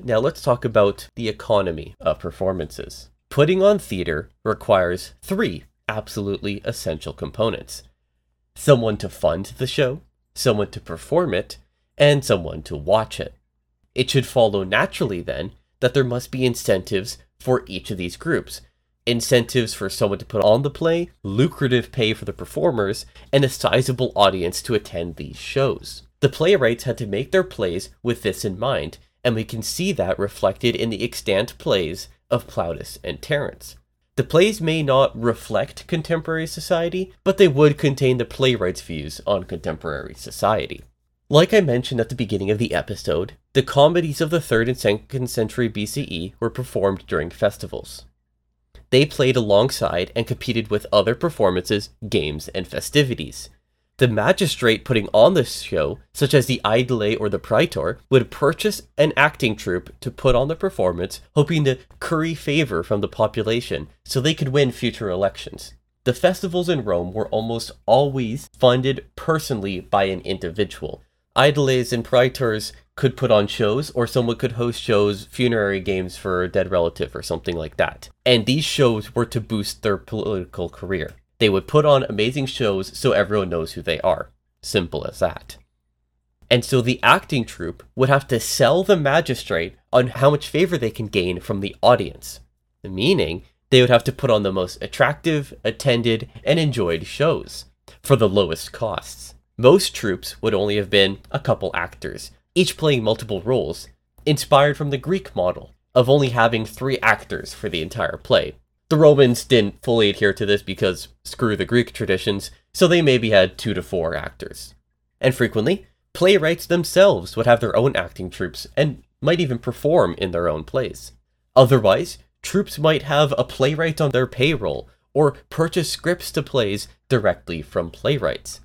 Now 0.00 0.18
let's 0.18 0.42
talk 0.42 0.64
about 0.64 1.08
the 1.14 1.28
economy 1.28 1.94
of 2.00 2.18
performances. 2.18 3.08
Putting 3.30 3.62
on 3.62 3.78
theater 3.78 4.30
requires 4.44 5.14
three 5.22 5.64
absolutely 5.88 6.60
essential 6.64 7.12
components 7.12 7.84
someone 8.56 8.96
to 8.96 9.08
fund 9.08 9.52
the 9.58 9.66
show, 9.66 10.00
someone 10.34 10.70
to 10.70 10.80
perform 10.80 11.34
it, 11.34 11.58
and 11.96 12.24
someone 12.24 12.62
to 12.62 12.76
watch 12.76 13.20
it. 13.20 13.34
It 13.94 14.10
should 14.10 14.26
follow 14.26 14.64
naturally, 14.64 15.20
then, 15.20 15.52
that 15.80 15.94
there 15.94 16.04
must 16.04 16.30
be 16.30 16.44
incentives 16.44 17.18
for 17.38 17.64
each 17.66 17.90
of 17.90 17.98
these 17.98 18.16
groups. 18.16 18.62
Incentives 19.06 19.72
for 19.72 19.88
someone 19.88 20.18
to 20.18 20.26
put 20.26 20.42
on 20.42 20.62
the 20.62 20.70
play, 20.70 21.10
lucrative 21.22 21.92
pay 21.92 22.12
for 22.12 22.24
the 22.24 22.32
performers, 22.32 23.06
and 23.32 23.44
a 23.44 23.48
sizable 23.48 24.12
audience 24.16 24.60
to 24.62 24.74
attend 24.74 25.16
these 25.16 25.36
shows. 25.36 26.02
The 26.20 26.28
playwrights 26.28 26.84
had 26.84 26.98
to 26.98 27.06
make 27.06 27.30
their 27.30 27.44
plays 27.44 27.90
with 28.02 28.22
this 28.22 28.44
in 28.44 28.58
mind, 28.58 28.98
and 29.22 29.34
we 29.34 29.44
can 29.44 29.62
see 29.62 29.92
that 29.92 30.18
reflected 30.18 30.74
in 30.74 30.90
the 30.90 31.04
extant 31.04 31.56
plays 31.58 32.08
of 32.30 32.46
Plautus 32.46 32.98
and 33.04 33.22
Terence. 33.22 33.76
The 34.16 34.24
plays 34.24 34.62
may 34.62 34.82
not 34.82 35.18
reflect 35.20 35.86
contemporary 35.86 36.46
society, 36.46 37.12
but 37.22 37.36
they 37.36 37.48
would 37.48 37.76
contain 37.76 38.16
the 38.16 38.24
playwright's 38.24 38.80
views 38.80 39.20
on 39.26 39.44
contemporary 39.44 40.14
society. 40.14 40.82
Like 41.28 41.52
I 41.52 41.60
mentioned 41.60 42.00
at 42.00 42.08
the 42.08 42.14
beginning 42.14 42.50
of 42.50 42.56
the 42.56 42.72
episode, 42.72 43.34
the 43.52 43.62
comedies 43.62 44.22
of 44.22 44.30
the 44.30 44.38
3rd 44.38 44.68
and 44.68 45.00
2nd 45.08 45.28
century 45.28 45.68
BCE 45.68 46.32
were 46.40 46.48
performed 46.48 47.04
during 47.06 47.28
festivals. 47.28 48.06
They 48.88 49.04
played 49.04 49.36
alongside 49.36 50.12
and 50.16 50.26
competed 50.26 50.68
with 50.68 50.86
other 50.90 51.14
performances, 51.14 51.90
games, 52.08 52.48
and 52.48 52.66
festivities, 52.66 53.50
the 53.98 54.08
magistrate 54.08 54.84
putting 54.84 55.08
on 55.12 55.34
this 55.34 55.60
show, 55.62 55.98
such 56.12 56.34
as 56.34 56.46
the 56.46 56.60
aedile 56.64 57.18
or 57.18 57.28
the 57.28 57.38
praetor, 57.38 57.98
would 58.10 58.30
purchase 58.30 58.82
an 58.98 59.12
acting 59.16 59.56
troupe 59.56 59.98
to 60.00 60.10
put 60.10 60.34
on 60.34 60.48
the 60.48 60.56
performance, 60.56 61.20
hoping 61.34 61.64
to 61.64 61.78
curry 61.98 62.34
favor 62.34 62.82
from 62.82 63.00
the 63.00 63.08
population 63.08 63.88
so 64.04 64.20
they 64.20 64.34
could 64.34 64.48
win 64.48 64.70
future 64.70 65.08
elections. 65.08 65.74
The 66.04 66.14
festivals 66.14 66.68
in 66.68 66.84
Rome 66.84 67.12
were 67.12 67.28
almost 67.28 67.72
always 67.84 68.48
funded 68.56 69.06
personally 69.16 69.80
by 69.80 70.04
an 70.04 70.20
individual. 70.20 71.02
Aediles 71.34 71.92
and 71.92 72.04
praetors 72.04 72.72
could 72.94 73.16
put 73.16 73.30
on 73.30 73.46
shows, 73.46 73.90
or 73.90 74.06
someone 74.06 74.36
could 74.36 74.52
host 74.52 74.80
shows, 74.80 75.26
funerary 75.26 75.80
games 75.80 76.16
for 76.16 76.42
a 76.42 76.48
dead 76.48 76.70
relative, 76.70 77.14
or 77.14 77.22
something 77.22 77.54
like 77.56 77.76
that. 77.76 78.08
And 78.24 78.46
these 78.46 78.64
shows 78.64 79.14
were 79.14 79.26
to 79.26 79.40
boost 79.40 79.82
their 79.82 79.98
political 79.98 80.70
career. 80.70 81.10
They 81.38 81.48
would 81.48 81.68
put 81.68 81.84
on 81.84 82.04
amazing 82.04 82.46
shows 82.46 82.96
so 82.96 83.12
everyone 83.12 83.48
knows 83.48 83.72
who 83.72 83.82
they 83.82 84.00
are. 84.00 84.30
Simple 84.62 85.06
as 85.06 85.18
that. 85.18 85.58
And 86.50 86.64
so 86.64 86.80
the 86.80 87.00
acting 87.02 87.44
troupe 87.44 87.82
would 87.94 88.08
have 88.08 88.26
to 88.28 88.40
sell 88.40 88.84
the 88.84 88.96
magistrate 88.96 89.76
on 89.92 90.08
how 90.08 90.30
much 90.30 90.48
favor 90.48 90.78
they 90.78 90.90
can 90.90 91.06
gain 91.06 91.40
from 91.40 91.60
the 91.60 91.74
audience. 91.82 92.40
Meaning, 92.82 93.42
they 93.70 93.80
would 93.80 93.90
have 93.90 94.04
to 94.04 94.12
put 94.12 94.30
on 94.30 94.44
the 94.44 94.52
most 94.52 94.80
attractive, 94.80 95.52
attended, 95.64 96.28
and 96.44 96.58
enjoyed 96.58 97.06
shows 97.06 97.64
for 98.02 98.14
the 98.16 98.28
lowest 98.28 98.72
costs. 98.72 99.34
Most 99.56 99.94
troupes 99.94 100.40
would 100.40 100.54
only 100.54 100.76
have 100.76 100.90
been 100.90 101.18
a 101.30 101.40
couple 101.40 101.70
actors, 101.74 102.30
each 102.54 102.76
playing 102.76 103.02
multiple 103.02 103.42
roles, 103.42 103.88
inspired 104.24 104.76
from 104.76 104.90
the 104.90 104.98
Greek 104.98 105.34
model 105.34 105.72
of 105.94 106.08
only 106.08 106.28
having 106.28 106.64
three 106.64 106.98
actors 106.98 107.54
for 107.54 107.68
the 107.68 107.82
entire 107.82 108.18
play. 108.18 108.54
The 108.88 108.96
Romans 108.96 109.44
didn't 109.44 109.82
fully 109.82 110.10
adhere 110.10 110.32
to 110.32 110.46
this 110.46 110.62
because 110.62 111.08
screw 111.24 111.56
the 111.56 111.64
Greek 111.64 111.92
traditions, 111.92 112.50
so 112.72 112.86
they 112.86 113.02
maybe 113.02 113.30
had 113.30 113.58
two 113.58 113.74
to 113.74 113.82
four 113.82 114.14
actors. 114.14 114.74
And 115.20 115.34
frequently, 115.34 115.86
playwrights 116.12 116.66
themselves 116.66 117.36
would 117.36 117.46
have 117.46 117.60
their 117.60 117.74
own 117.74 117.96
acting 117.96 118.30
troupes 118.30 118.66
and 118.76 119.02
might 119.20 119.40
even 119.40 119.58
perform 119.58 120.14
in 120.18 120.30
their 120.30 120.48
own 120.48 120.62
plays. 120.62 121.12
Otherwise, 121.56 122.18
troupes 122.42 122.78
might 122.78 123.02
have 123.02 123.34
a 123.36 123.44
playwright 123.44 124.00
on 124.00 124.10
their 124.10 124.26
payroll 124.26 124.88
or 125.12 125.32
purchase 125.50 125.90
scripts 125.90 126.30
to 126.30 126.42
plays 126.42 126.86
directly 127.08 127.62
from 127.62 127.90
playwrights. 127.90 128.60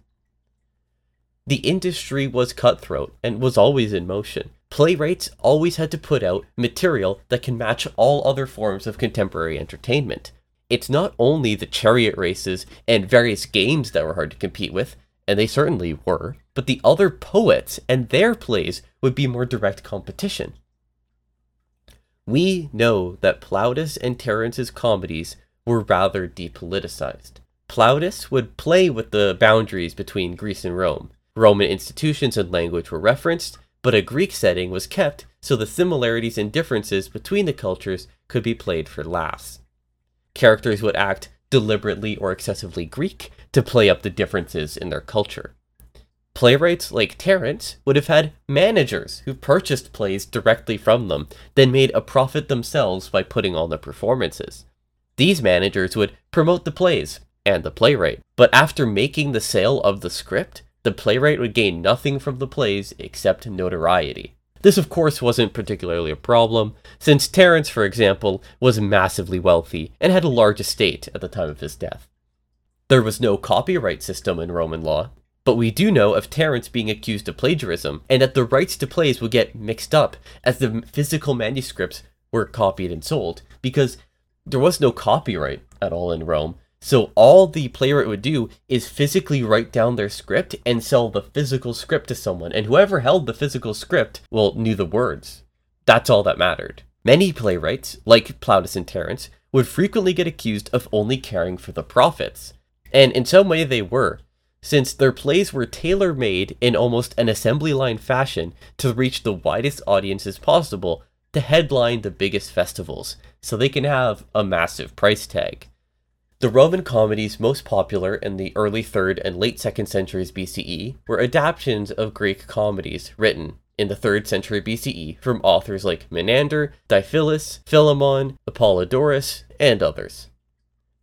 The 1.48 1.58
industry 1.58 2.28
was 2.28 2.54
cutthroat 2.54 3.16
and 3.24 3.42
was 3.42 3.58
always 3.58 3.92
in 3.92 4.06
motion. 4.06 4.52
Playwrights 4.72 5.30
always 5.40 5.76
had 5.76 5.92
to 5.92 5.98
put 5.98 6.24
out 6.24 6.46
material 6.58 7.20
that 7.28 7.44
can 7.44 7.58
match 7.58 7.88
all 7.98 8.26
other 8.26 8.48
forms 8.48 8.88
of 8.88 8.98
contemporary 8.98 9.60
entertainment. 9.60 10.32
It's 10.70 10.90
not 10.90 11.14
only 11.20 11.56
the 11.56 11.66
chariot 11.66 12.18
races 12.18 12.66
and 12.88 13.08
various 13.08 13.46
games 13.46 13.92
that 13.92 14.06
were 14.06 14.14
hard 14.14 14.32
to 14.32 14.38
compete 14.38 14.72
with, 14.72 14.96
and 15.28 15.38
they 15.38 15.46
certainly 15.46 16.00
were, 16.06 16.38
but 16.54 16.68
the 16.68 16.80
other 16.86 17.10
poets 17.10 17.82
and 17.90 18.08
their 18.10 18.34
plays 18.34 18.82
would 19.02 19.14
be 19.14 19.28
more 19.28 19.46
direct 19.46 19.84
competition. 19.84 20.54
We 22.26 22.70
know 22.72 23.18
that 23.20 23.42
Plautus 23.42 23.98
and 23.98 24.18
Terence's 24.18 24.72
comedies 24.72 25.36
were 25.66 25.82
rather 25.82 26.30
depoliticized. 26.30 27.42
Plautus 27.68 28.32
would 28.32 28.56
play 28.56 28.90
with 28.90 29.12
the 29.12 29.36
boundaries 29.38 29.94
between 29.94 30.36
Greece 30.36 30.64
and 30.64 30.78
Rome. 30.78 31.12
Roman 31.36 31.68
institutions 31.68 32.38
and 32.38 32.52
language 32.52 32.90
were 32.90 33.00
referenced, 33.00 33.58
but 33.82 33.96
a 33.96 34.02
Greek 34.02 34.32
setting 34.32 34.72
was 34.72 34.88
kept 34.88 35.26
so 35.42 35.56
the 35.56 35.66
similarities 35.66 36.38
and 36.38 36.52
differences 36.52 37.10
between 37.10 37.46
the 37.46 37.54
cultures 37.54 38.08
could 38.28 38.44
be 38.44 38.54
played 38.54 38.88
for 38.88 39.04
laughs. 39.04 39.60
Characters 40.34 40.82
would 40.82 40.96
act 40.96 41.30
deliberately 41.50 42.16
or 42.18 42.32
excessively 42.32 42.86
Greek 42.86 43.32
to 43.52 43.62
play 43.62 43.90
up 43.90 44.02
the 44.02 44.10
differences 44.10 44.78
in 44.78 44.90
their 44.90 45.02
culture. 45.02 45.56
Playwrights 46.34 46.92
like 46.92 47.18
Terence 47.18 47.78
would 47.84 47.98
have 47.98 48.08
had 48.08 48.32
managers 48.48 49.22
who 49.26 49.34
purchased 49.34 49.92
plays 49.92 50.26
directly 50.26 50.78
from 50.78 51.10
them, 51.10 51.28
then 51.56 51.72
made 51.72 51.92
a 51.94 52.02
profit 52.02 52.48
themselves 52.48 53.10
by 53.10 53.22
putting 53.22 53.56
on 53.56 53.70
the 53.70 53.78
performances. 53.78 54.66
These 55.18 55.42
managers 55.42 55.96
would 55.96 56.18
promote 56.32 56.64
the 56.64 56.72
plays 56.72 57.20
and 57.46 57.64
the 57.64 57.72
playwright, 57.72 58.22
but 58.38 58.54
after 58.54 58.86
making 58.86 59.34
the 59.34 59.42
sale 59.42 59.82
of 59.82 60.02
the 60.02 60.10
script, 60.10 60.62
the 60.84 60.92
playwright 60.92 61.40
would 61.40 61.54
gain 61.54 61.82
nothing 61.82 62.20
from 62.20 62.40
the 62.40 62.48
plays 62.48 62.94
except 62.98 63.48
notoriety. 63.48 64.36
This, 64.62 64.78
of 64.78 64.90
course, 64.90 65.22
wasn't 65.22 65.54
particularly 65.54 66.12
a 66.12 66.16
problem, 66.16 66.76
since 67.00 67.28
Terence, 67.28 67.68
for 67.68 67.84
example, 67.84 68.44
was 68.60 68.80
massively 68.80 69.40
wealthy 69.40 69.92
and 70.00 70.12
had 70.12 70.24
a 70.24 70.30
large 70.30 70.60
estate 70.60 71.08
at 71.16 71.22
the 71.22 71.28
time 71.28 71.50
of 71.50 71.62
his 71.62 71.76
death. 71.76 72.08
There 72.88 73.02
was 73.02 73.22
no 73.22 73.38
copyright 73.38 74.04
system 74.04 74.40
in 74.40 74.52
Roman 74.52 74.82
law, 74.82 75.10
but 75.44 75.56
we 75.56 75.72
do 75.72 75.92
know 75.92 76.14
of 76.14 76.30
Terence 76.30 76.70
being 76.70 76.90
accused 76.90 77.28
of 77.28 77.38
plagiarism, 77.38 78.04
and 78.10 78.22
that 78.22 78.36
the 78.36 78.44
rights 78.44 78.78
to 78.78 78.86
plays 78.86 79.22
would 79.22 79.32
get 79.32 79.56
mixed 79.56 79.96
up 79.96 80.16
as 80.44 80.60
the 80.60 80.84
physical 80.92 81.34
manuscripts 81.34 82.04
were 82.32 82.46
copied 82.46 82.92
and 82.92 83.04
sold, 83.04 83.42
because 83.62 83.98
there 84.46 84.60
was 84.60 84.80
no 84.80 84.92
copyright 84.92 85.62
at 85.82 85.94
all 85.94 86.12
in 86.12 86.26
Rome, 86.26 86.56
so 86.82 87.12
all 87.16 87.46
the 87.46 87.68
playwright 87.70 88.08
would 88.08 88.24
do 88.24 88.50
is 88.68 88.90
physically 88.90 89.44
write 89.44 89.72
down 89.72 89.96
their 89.96 90.10
script 90.10 90.56
and 90.66 90.84
sell 90.84 91.10
the 91.10 91.22
physical 91.22 91.74
script 91.74 92.08
to 92.08 92.16
someone, 92.16 92.52
and 92.52 92.66
whoever 92.66 93.02
held 93.02 93.28
the 93.28 93.34
physical 93.34 93.74
script, 93.76 94.22
well, 94.32 94.54
knew 94.56 94.74
the 94.74 94.86
words. 94.86 95.44
That's 95.86 96.10
all 96.10 96.24
that 96.24 96.40
mattered. 96.40 96.82
Many 97.04 97.32
playwrights, 97.32 97.98
like 98.06 98.40
Plautus 98.40 98.76
and 98.76 98.88
Terence, 98.88 99.30
would 99.52 99.68
frequently 99.68 100.14
get 100.14 100.28
accused 100.28 100.70
of 100.74 100.88
only 100.92 101.18
caring 101.18 101.58
for 101.58 101.72
the 101.72 101.84
profits. 101.84 102.54
And 102.92 103.12
in 103.12 103.26
some 103.26 103.48
way 103.48 103.64
they 103.64 103.82
were, 103.82 104.20
since 104.62 104.94
their 104.94 105.12
plays 105.12 105.52
were 105.52 105.66
tailor 105.66 106.14
made 106.14 106.58
in 106.62 106.76
almost 106.76 107.14
an 107.18 107.30
assembly 107.30 107.74
line 107.74 107.98
fashion 107.98 108.54
to 108.78 108.94
reach 108.94 109.24
the 109.24 109.34
widest 109.34 109.82
audiences 109.88 110.38
possible 110.38 111.04
to 111.34 111.40
headline 111.40 112.02
the 112.02 112.12
biggest 112.12 112.52
festivals, 112.52 113.16
so 113.42 113.56
they 113.56 113.70
can 113.70 113.84
have 113.84 114.26
a 114.36 114.44
massive 114.44 114.96
price 114.96 115.26
tag. 115.26 115.68
The 116.42 116.50
Roman 116.50 116.82
comedies 116.84 117.40
most 117.40 117.66
popular 117.66 118.16
in 118.16 118.38
the 118.38 118.52
early 118.56 118.84
3rd 118.84 119.22
and 119.24 119.38
late 119.38 119.58
2nd 119.58 119.88
centuries 119.88 120.32
BCE 120.32 120.96
were 121.08 121.22
adaptations 121.22 121.92
of 121.92 122.16
Greek 122.16 122.48
comedies 122.48 123.14
written 123.16 123.60
in 123.78 123.90
the 123.90 123.96
3rd 123.96 124.26
century 124.26 124.60
BCE 124.60 125.22
from 125.22 125.40
authors 125.44 125.86
like 125.86 126.12
Menander, 126.12 126.74
Diphilus, 126.88 127.60
Philemon, 127.68 128.40
Apollodorus, 128.50 129.44
and 129.60 129.84
others. 129.84 130.30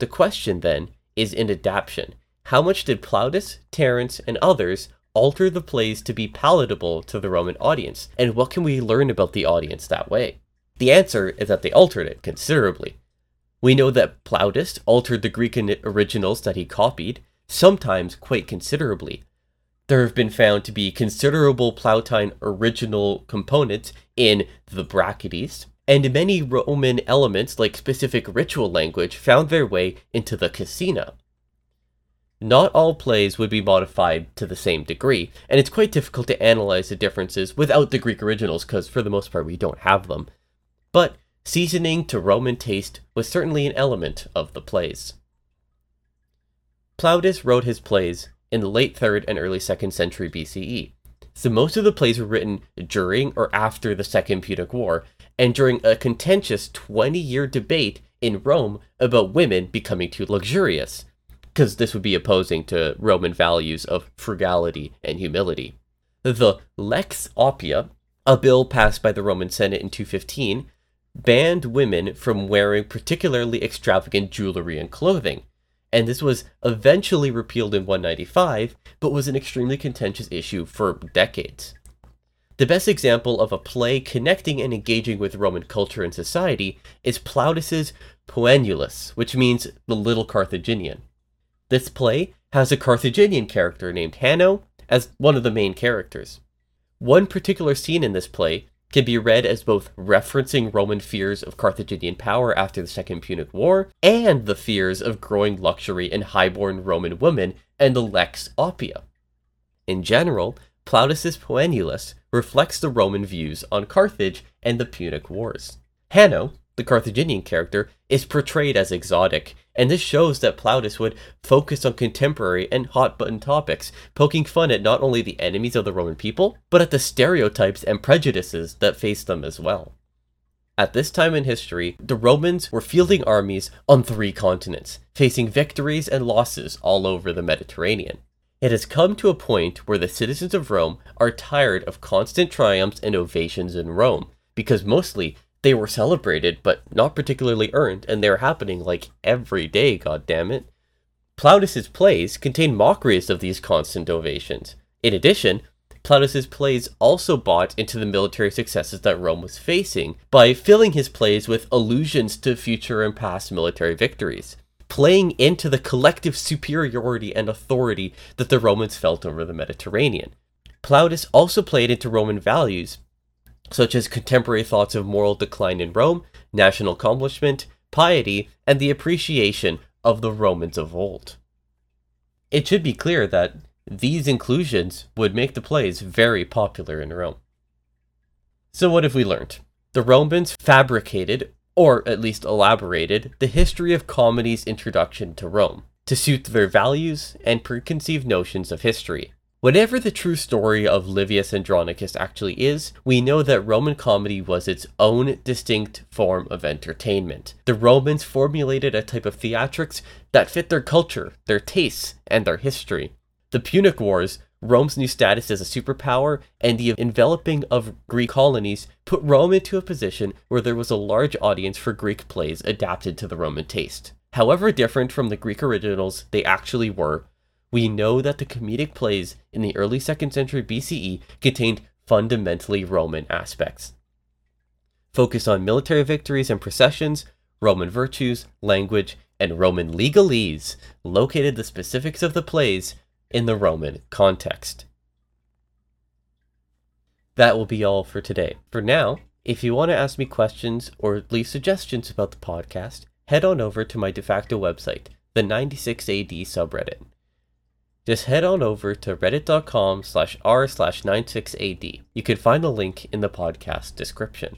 The 0.01 0.09
question 0.09 0.59
then 0.59 0.89
is 1.15 1.33
in 1.33 1.53
adaptation. 1.53 2.17
How 2.47 2.61
much 2.61 2.83
did 2.83 3.01
Plautus, 3.01 3.59
Terence, 3.71 4.21
and 4.27 4.39
others 4.39 4.89
alter 5.15 5.49
the 5.49 5.61
plays 5.61 6.03
to 6.03 6.13
be 6.13 6.27
palatable 6.27 7.05
to 7.05 7.21
the 7.21 7.31
Roman 7.31 7.57
audience, 7.61 8.09
and 8.19 8.35
what 8.35 8.51
can 8.51 8.65
we 8.65 8.81
learn 8.81 9.09
about 9.09 9.35
the 9.35 9.47
audience 9.47 9.87
that 9.87 10.11
way? 10.11 10.41
The 10.79 10.91
answer 10.91 11.29
is 11.29 11.47
that 11.47 11.63
they 11.63 11.71
altered 11.71 12.09
it 12.09 12.23
considerably. 12.23 12.97
We 13.61 13.75
know 13.75 13.91
that 13.91 14.23
Plautus 14.25 14.79
altered 14.87 15.23
the 15.23 15.29
Greek 15.29 15.57
originals 15.85 16.43
that 16.43 16.57
he 16.57 16.65
copied, 16.65 17.21
sometimes 17.49 18.15
quite 18.15 18.47
considerably. 18.47 19.25
There 19.89 20.03
have 20.03 20.15
been 20.15 20.31
found 20.31 20.65
to 20.65 20.73
be 20.73 20.93
considerable 20.93 21.73
Plautine 21.73 22.33
original 22.43 23.21
components 23.21 23.93
in 24.17 24.47
the 24.67 24.85
Bacchides, 24.85 25.67
and 25.89 26.13
many 26.13 26.43
Roman 26.43 27.01
elements 27.09 27.59
like 27.59 27.77
specific 27.77 28.27
ritual 28.33 28.71
language 28.71 29.17
found 29.17 29.49
their 29.49 29.67
way 29.67 29.97
into 30.13 30.37
the 30.37 30.51
Casina. 30.51 31.15
Not 32.41 32.71
all 32.73 32.95
plays 32.95 33.39
would 33.39 33.51
be 33.51 33.63
modified 33.63 34.37
to 34.37 34.47
the 34.47 34.55
same 34.55 34.85
degree, 34.85 35.33
and 35.49 35.59
it's 35.59 35.71
quite 35.71 35.91
difficult 35.91 36.29
to 36.29 36.41
analyze 36.41 36.91
the 36.91 36.97
differences 36.97 37.57
without 37.57 37.91
the 37.91 37.99
Greek 37.99 38.23
originals 38.23 38.65
because 38.65 38.87
for 38.87 39.03
the 39.03 39.11
most 39.11 39.33
part 39.33 39.47
we 39.47 39.57
don't 39.57 39.79
have 39.79 40.07
them. 40.07 40.29
But 40.93 41.17
seasoning 41.49 42.05
to 42.05 42.21
Roman 42.21 42.57
taste 42.57 43.01
was 43.15 43.27
certainly 43.27 43.67
an 43.67 43.73
element 43.73 44.27
of 44.35 44.53
the 44.53 44.61
plays. 44.61 45.15
Plautus 46.99 47.43
wrote 47.43 47.65
his 47.65 47.81
plays 47.81 48.29
in 48.53 48.61
the 48.61 48.69
late 48.69 48.95
3rd 48.95 49.25
and 49.27 49.39
early 49.39 49.59
2nd 49.59 49.95
century 49.95 50.29
BCE, 50.29 50.93
so 51.33 51.49
most 51.49 51.79
of 51.79 51.85
the 51.85 51.93
plays 51.93 52.21
were 52.21 52.27
written 52.27 52.61
during 52.77 53.33
or 53.35 53.49
after 53.55 53.95
the 53.95 54.05
Second 54.05 54.43
Punic 54.43 54.75
War, 54.75 55.07
and 55.39 55.55
during 55.55 55.81
a 55.85 55.97
contentious 55.97 56.69
20 56.69 57.19
year 57.19 57.47
debate 57.47 58.03
in 58.21 58.43
Rome 58.43 58.81
about 59.01 59.33
women 59.33 59.67
becoming 59.67 60.11
too 60.11 60.27
luxurious, 60.29 61.07
because 61.45 61.77
this 61.77 61.95
would 61.95 62.03
be 62.03 62.15
opposing 62.15 62.63
to 62.65 62.95
Roman 62.99 63.33
values 63.33 63.87
of 63.87 64.11
frugality 64.19 64.93
and 65.03 65.19
humility. 65.19 65.79
The 66.25 66.59
Lex 66.77 67.31
Oppia, 67.39 67.89
a 68.27 68.37
bill 68.37 68.67
passed 68.67 69.03
by 69.03 69.13
the 69.13 69.23
Roman 69.23 69.49
Senate 69.49 69.81
in 69.81 69.89
215, 69.89 70.71
banned 71.19 71.67
women 71.67 72.15
from 72.15 72.49
wearing 72.49 72.85
particularly 72.85 73.63
extravagant 73.63 74.31
jewelry 74.31 74.79
and 74.79 74.91
clothing. 74.91 75.43
And 75.93 76.07
this 76.07 76.23
was 76.23 76.45
eventually 76.65 77.31
repealed 77.31 77.75
in 77.75 77.87
195, 77.87 78.77
but 79.01 79.13
was 79.13 79.29
an 79.29 79.37
extremely 79.37 79.77
contentious 79.77 80.29
issue 80.31 80.67
for 80.67 81.01
decades. 81.13 81.75
The 82.59 82.67
best 82.67 82.89
example 82.89 83.41
of 83.41 83.53
a 83.53 83.59
play 83.59 84.01
connecting 84.01 84.61
and 84.61 84.75
engaging 84.75 85.19
with 85.19 85.37
Roman 85.37 85.63
culture 85.63 86.03
and 86.03 86.13
society 86.13 86.79
is 87.05 87.19
Plautus's 87.19 87.93
Poenulus, 88.27 89.11
which 89.11 89.37
means 89.37 89.69
the 89.87 89.97
Little 89.97 90.25
Carthaginian. 90.25 91.03
This 91.69 91.89
play 91.89 92.35
has 92.53 92.73
a 92.73 92.77
Carthaginian 92.77 93.47
character 93.47 93.93
named 93.93 94.17
Hanno 94.17 94.65
as 94.89 95.11
one 95.19 95.37
of 95.37 95.43
the 95.43 95.51
main 95.51 95.73
characters. 95.73 96.41
One 96.99 97.27
particular 97.27 97.75
scene 97.75 98.03
in 98.03 98.13
this 98.13 98.27
play 98.27 98.67
can 98.93 99.05
be 99.05 99.19
read 99.19 99.45
as 99.45 99.63
both 99.63 99.95
referencing 99.97 100.73
Roman 100.73 101.01
fears 101.01 101.43
of 101.43 101.57
Carthaginian 101.57 102.17
power 102.17 102.57
after 102.59 102.81
the 102.81 102.89
Second 102.89 103.21
Punic 103.21 103.53
War 103.53 103.89
and 104.03 104.47
the 104.47 104.55
fears 104.55 105.03
of 105.03 105.21
growing 105.21 105.61
luxury 105.61 106.07
in 106.11 106.23
highborn 106.23 106.85
Roman 106.85 107.19
women 107.19 107.55
and 107.79 107.95
the 107.95 108.03
Lex 108.03 108.51
Oppia. 108.57 109.03
In 109.87 110.03
general, 110.03 110.57
Plautus's 110.85 111.37
Poenulus 111.37 112.15
reflects 112.33 112.81
the 112.81 112.89
Roman 112.89 113.25
views 113.25 113.65
on 113.71 113.87
Carthage 113.87 114.45
and 114.63 114.81
the 114.81 114.87
Punic 114.87 115.29
Wars. 115.29 115.79
Hanno, 116.11 116.53
the 116.79 116.85
Carthaginian 116.85 117.43
character, 117.43 117.91
is 118.09 118.25
portrayed 118.25 118.75
as 118.79 118.91
exotic, 118.91 119.55
and 119.75 119.91
this 119.91 120.01
shows 120.01 120.41
that 120.41 120.57
Plautus 120.57 120.99
would 120.99 121.15
focus 121.43 121.85
on 121.85 121.93
contemporary 121.93 122.73
and 122.73 122.87
hot 122.87 123.19
button 123.19 123.39
topics, 123.39 123.93
poking 124.15 124.47
fun 124.47 124.71
at 124.71 124.81
not 124.81 125.03
only 125.03 125.21
the 125.21 125.39
enemies 125.39 125.77
of 125.77 125.85
the 125.85 125.93
Roman 125.93 126.15
people, 126.17 126.57
but 126.71 126.81
at 126.81 126.91
the 126.91 126.99
stereotypes 126.99 127.85
and 127.85 128.03
prejudices 128.03 128.77
that 128.77 128.97
faced 128.97 129.27
them 129.27 129.45
as 129.45 129.61
well. 129.61 129.93
At 130.79 130.93
this 130.93 131.11
time 131.11 131.35
in 131.35 131.45
history, 131.45 131.97
the 132.01 132.15
Romans 132.15 132.73
were 132.73 132.81
fielding 132.81 133.25
armies 133.25 133.71
on 133.89 134.03
three 134.03 134.33
continents, 134.33 135.01
facing 135.15 135.49
victories 135.49 136.09
and 136.09 136.25
losses 136.25 136.79
all 136.81 137.07
over 137.07 137.33
the 137.33 137.43
Mediterranean. 137.43 138.19
It 138.61 138.71
has 138.71 138.87
come 138.87 139.15
to 139.17 139.29
a 139.29 139.35
point 139.35 139.87
where 139.89 139.99
the 139.99 140.09
citizens 140.09 140.55
of 140.55 140.71
Rome 140.71 140.99
are 141.17 141.31
tired 141.31 141.85
of 141.85 142.01
constant 142.01 142.51
triumphs 142.51 143.01
and 143.01 143.15
ovations 143.15 143.75
in 143.75 143.91
Rome, 143.91 144.31
because 144.55 144.85
mostly 144.85 145.37
they 145.69 145.75
were 145.75 145.87
celebrated, 145.87 146.61
but 146.63 146.81
not 146.95 147.15
particularly 147.15 147.69
earned, 147.75 148.07
and 148.09 148.25
they 148.25 148.31
were 148.31 148.39
happening 148.39 148.81
like 148.81 149.11
every 149.23 149.67
day, 149.67 149.99
God 149.99 150.25
damn 150.25 150.51
it. 150.51 150.65
Plautus's 151.37 151.89
plays 151.89 152.39
contain 152.39 152.75
mockeries 152.75 153.29
of 153.29 153.41
these 153.41 153.61
constant 153.61 154.09
ovations. 154.09 154.77
In 155.03 155.13
addition, 155.13 155.61
Plautus's 156.03 156.47
plays 156.47 156.89
also 156.99 157.37
bought 157.37 157.79
into 157.79 157.99
the 157.99 158.07
military 158.07 158.51
successes 158.51 159.03
that 159.03 159.21
Rome 159.21 159.43
was 159.43 159.59
facing 159.59 160.17
by 160.31 160.55
filling 160.55 160.93
his 160.93 161.11
plays 161.11 161.49
with 161.49 161.67
allusions 161.71 162.39
to 162.39 162.57
future 162.57 163.03
and 163.03 163.15
past 163.15 163.53
military 163.53 163.95
victories, 163.95 164.57
playing 164.89 165.33
into 165.33 165.69
the 165.69 165.79
collective 165.79 166.35
superiority 166.35 167.37
and 167.37 167.51
authority 167.51 168.15
that 168.39 168.49
the 168.49 168.59
Romans 168.59 168.97
felt 168.97 169.27
over 169.27 169.45
the 169.45 169.53
Mediterranean. 169.53 170.35
Plautus 170.83 171.27
also 171.31 171.61
played 171.61 171.91
into 171.91 172.09
Roman 172.09 172.41
values 172.41 172.97
such 173.71 173.95
as 173.95 174.09
contemporary 174.09 174.63
thoughts 174.63 174.95
of 174.95 175.07
moral 175.07 175.35
decline 175.35 175.81
in 175.81 175.93
Rome, 175.93 176.25
national 176.53 176.95
accomplishment, 176.95 177.67
piety, 177.91 178.49
and 178.67 178.79
the 178.79 178.91
appreciation 178.91 179.79
of 180.05 180.21
the 180.21 180.33
Romans 180.33 180.79
of 180.79 180.95
old. 180.95 181.37
It 182.51 182.67
should 182.67 182.83
be 182.83 182.95
clear 182.95 183.27
that 183.27 183.57
these 183.91 184.29
inclusions 184.29 185.07
would 185.17 185.35
make 185.35 185.55
the 185.55 185.63
plays 185.63 186.01
very 186.01 186.45
popular 186.45 187.01
in 187.01 187.13
Rome. 187.13 187.37
So, 188.73 188.91
what 188.91 189.05
have 189.05 189.15
we 189.15 189.25
learned? 189.25 189.59
The 189.93 190.03
Romans 190.03 190.55
fabricated, 190.59 191.55
or 191.75 192.07
at 192.07 192.21
least 192.21 192.45
elaborated, 192.45 193.35
the 193.39 193.47
history 193.47 193.95
of 193.95 194.07
comedy's 194.07 194.65
introduction 194.65 195.35
to 195.37 195.49
Rome 195.49 195.85
to 196.09 196.17
suit 196.17 196.45
their 196.45 196.67
values 196.67 197.37
and 197.45 197.63
preconceived 197.63 198.27
notions 198.27 198.73
of 198.73 198.81
history. 198.81 199.35
Whatever 199.61 199.99
the 199.99 200.13
true 200.13 200.37
story 200.37 200.87
of 200.87 201.09
Livius 201.09 201.53
Andronicus 201.53 202.15
actually 202.15 202.55
is, 202.63 202.93
we 203.05 203.21
know 203.21 203.43
that 203.43 203.63
Roman 203.63 203.97
comedy 203.97 204.41
was 204.41 204.69
its 204.69 204.87
own 205.01 205.41
distinct 205.43 206.05
form 206.13 206.47
of 206.49 206.65
entertainment. 206.65 207.55
The 207.65 207.75
Romans 207.75 208.23
formulated 208.23 208.95
a 208.95 209.03
type 209.03 209.27
of 209.27 209.37
theatrics 209.37 210.01
that 210.31 210.49
fit 210.49 210.69
their 210.69 210.81
culture, 210.81 211.33
their 211.47 211.59
tastes, 211.59 212.15
and 212.29 212.45
their 212.45 212.59
history. 212.59 213.15
The 213.51 213.59
Punic 213.59 213.99
Wars 213.99 214.39
Rome's 214.61 214.97
new 214.97 215.09
status 215.09 215.51
as 215.51 215.61
a 215.61 215.65
superpower 215.65 216.41
and 216.61 216.79
the 216.79 216.95
enveloping 216.97 217.65
of 217.69 217.95
Greek 218.07 218.31
colonies 218.31 218.87
put 219.05 219.23
Rome 219.23 219.53
into 219.53 219.77
a 219.77 219.83
position 219.83 220.35
where 220.47 220.61
there 220.61 220.77
was 220.77 220.91
a 220.91 220.97
large 220.97 221.37
audience 221.41 221.79
for 221.79 221.93
Greek 221.93 222.29
plays 222.29 222.61
adapted 222.65 223.19
to 223.19 223.27
the 223.27 223.37
Roman 223.37 223.65
taste. 223.65 224.13
However 224.35 224.71
different 224.73 225.11
from 225.11 225.31
the 225.31 225.37
Greek 225.37 225.63
originals 225.63 226.27
they 226.33 226.45
actually 226.45 226.91
were, 226.91 227.25
we 227.71 227.89
know 227.89 228.21
that 228.21 228.39
the 228.39 228.47
comedic 228.47 228.95
plays 228.95 229.37
in 229.53 229.63
the 229.63 229.77
early 229.77 229.99
2nd 229.99 230.33
century 230.33 230.63
BCE 230.63 231.21
contained 231.41 231.83
fundamentally 232.07 232.85
Roman 232.85 233.27
aspects. 233.29 233.93
Focus 235.13 235.47
on 235.47 235.65
military 235.65 236.03
victories 236.03 236.51
and 236.51 236.61
processions, 236.61 237.27
Roman 237.61 237.91
virtues, 237.91 238.47
language, 238.63 239.19
and 239.41 239.59
Roman 239.59 239.93
legalese 239.93 240.77
located 241.05 241.57
the 241.57 241.65
specifics 241.65 242.23
of 242.23 242.35
the 242.35 242.43
plays 242.43 242.95
in 243.31 243.47
the 243.47 243.57
Roman 243.57 244.03
context. 244.11 244.87
That 247.37 247.57
will 247.57 247.67
be 247.67 247.85
all 247.85 248.05
for 248.05 248.21
today. 248.21 248.57
For 248.71 248.81
now, 248.81 249.19
if 249.45 249.63
you 249.63 249.75
want 249.75 249.91
to 249.91 249.97
ask 249.97 250.19
me 250.19 250.27
questions 250.27 250.91
or 250.99 251.25
leave 251.31 251.47
suggestions 251.47 252.11
about 252.11 252.33
the 252.33 252.39
podcast, 252.39 253.05
head 253.29 253.45
on 253.45 253.61
over 253.61 253.85
to 253.85 253.99
my 253.99 254.11
de 254.11 254.23
facto 254.23 254.59
website, 254.59 255.07
the 255.35 255.43
96AD 255.43 256.43
subreddit. 256.43 257.01
Just 258.09 258.25
head 258.25 258.43
on 258.43 258.63
over 258.63 258.95
to 258.95 259.17
reddit.com 259.19 260.03
slash 260.03 260.39
r 260.43 260.67
slash 260.67 261.03
96AD. 261.03 262.01
You 262.15 262.23
can 262.23 262.39
find 262.39 262.65
the 262.65 262.73
link 262.73 263.07
in 263.13 263.21
the 263.21 263.29
podcast 263.29 263.97
description. 263.97 264.57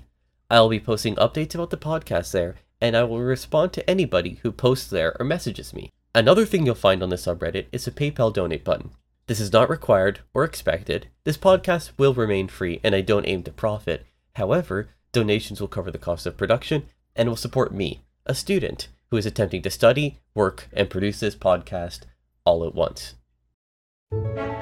I'll 0.49 0.69
be 0.69 0.79
posting 0.79 1.17
updates 1.17 1.57
about 1.57 1.71
the 1.71 1.77
podcast 1.77 2.31
there, 2.31 2.59
and 2.81 2.97
I 2.97 3.03
will 3.03 3.19
respond 3.19 3.73
to 3.73 3.91
anybody 3.91 4.39
who 4.45 4.53
posts 4.53 4.89
there 4.89 5.17
or 5.19 5.27
messages 5.27 5.75
me. 5.75 5.91
Another 6.15 6.47
thing 6.47 6.65
you'll 6.65 6.77
find 6.77 7.03
on 7.03 7.09
the 7.09 7.17
subreddit 7.17 7.67
is 7.73 7.89
a 7.89 7.91
PayPal 7.91 8.33
donate 8.33 8.63
button. 8.63 8.93
This 9.27 9.41
is 9.41 9.53
not 9.53 9.69
required 9.69 10.21
or 10.33 10.45
expected. 10.45 11.09
This 11.25 11.37
podcast 11.37 11.91
will 11.99 12.15
remain 12.15 12.47
free 12.47 12.79
and 12.85 12.95
I 12.95 13.01
don't 13.01 13.27
aim 13.27 13.43
to 13.43 13.51
profit. 13.51 14.07
However, 14.35 14.91
donations 15.11 15.61
will 15.61 15.67
cover 15.67 15.91
the 15.91 15.99
cost 15.99 16.25
of 16.25 16.37
production 16.37 16.85
and 17.17 17.29
will 17.29 17.35
support 17.35 17.75
me, 17.75 18.05
a 18.27 18.35
student 18.37 18.87
who 19.11 19.17
is 19.17 19.27
attempting 19.27 19.63
to 19.63 19.71
study, 19.71 20.21
work, 20.37 20.69
and 20.73 20.89
produce 20.89 21.19
this 21.19 21.35
podcast 21.35 22.03
all 22.45 22.65
at 22.65 22.77
once. 22.77 23.15
Música 24.13 24.61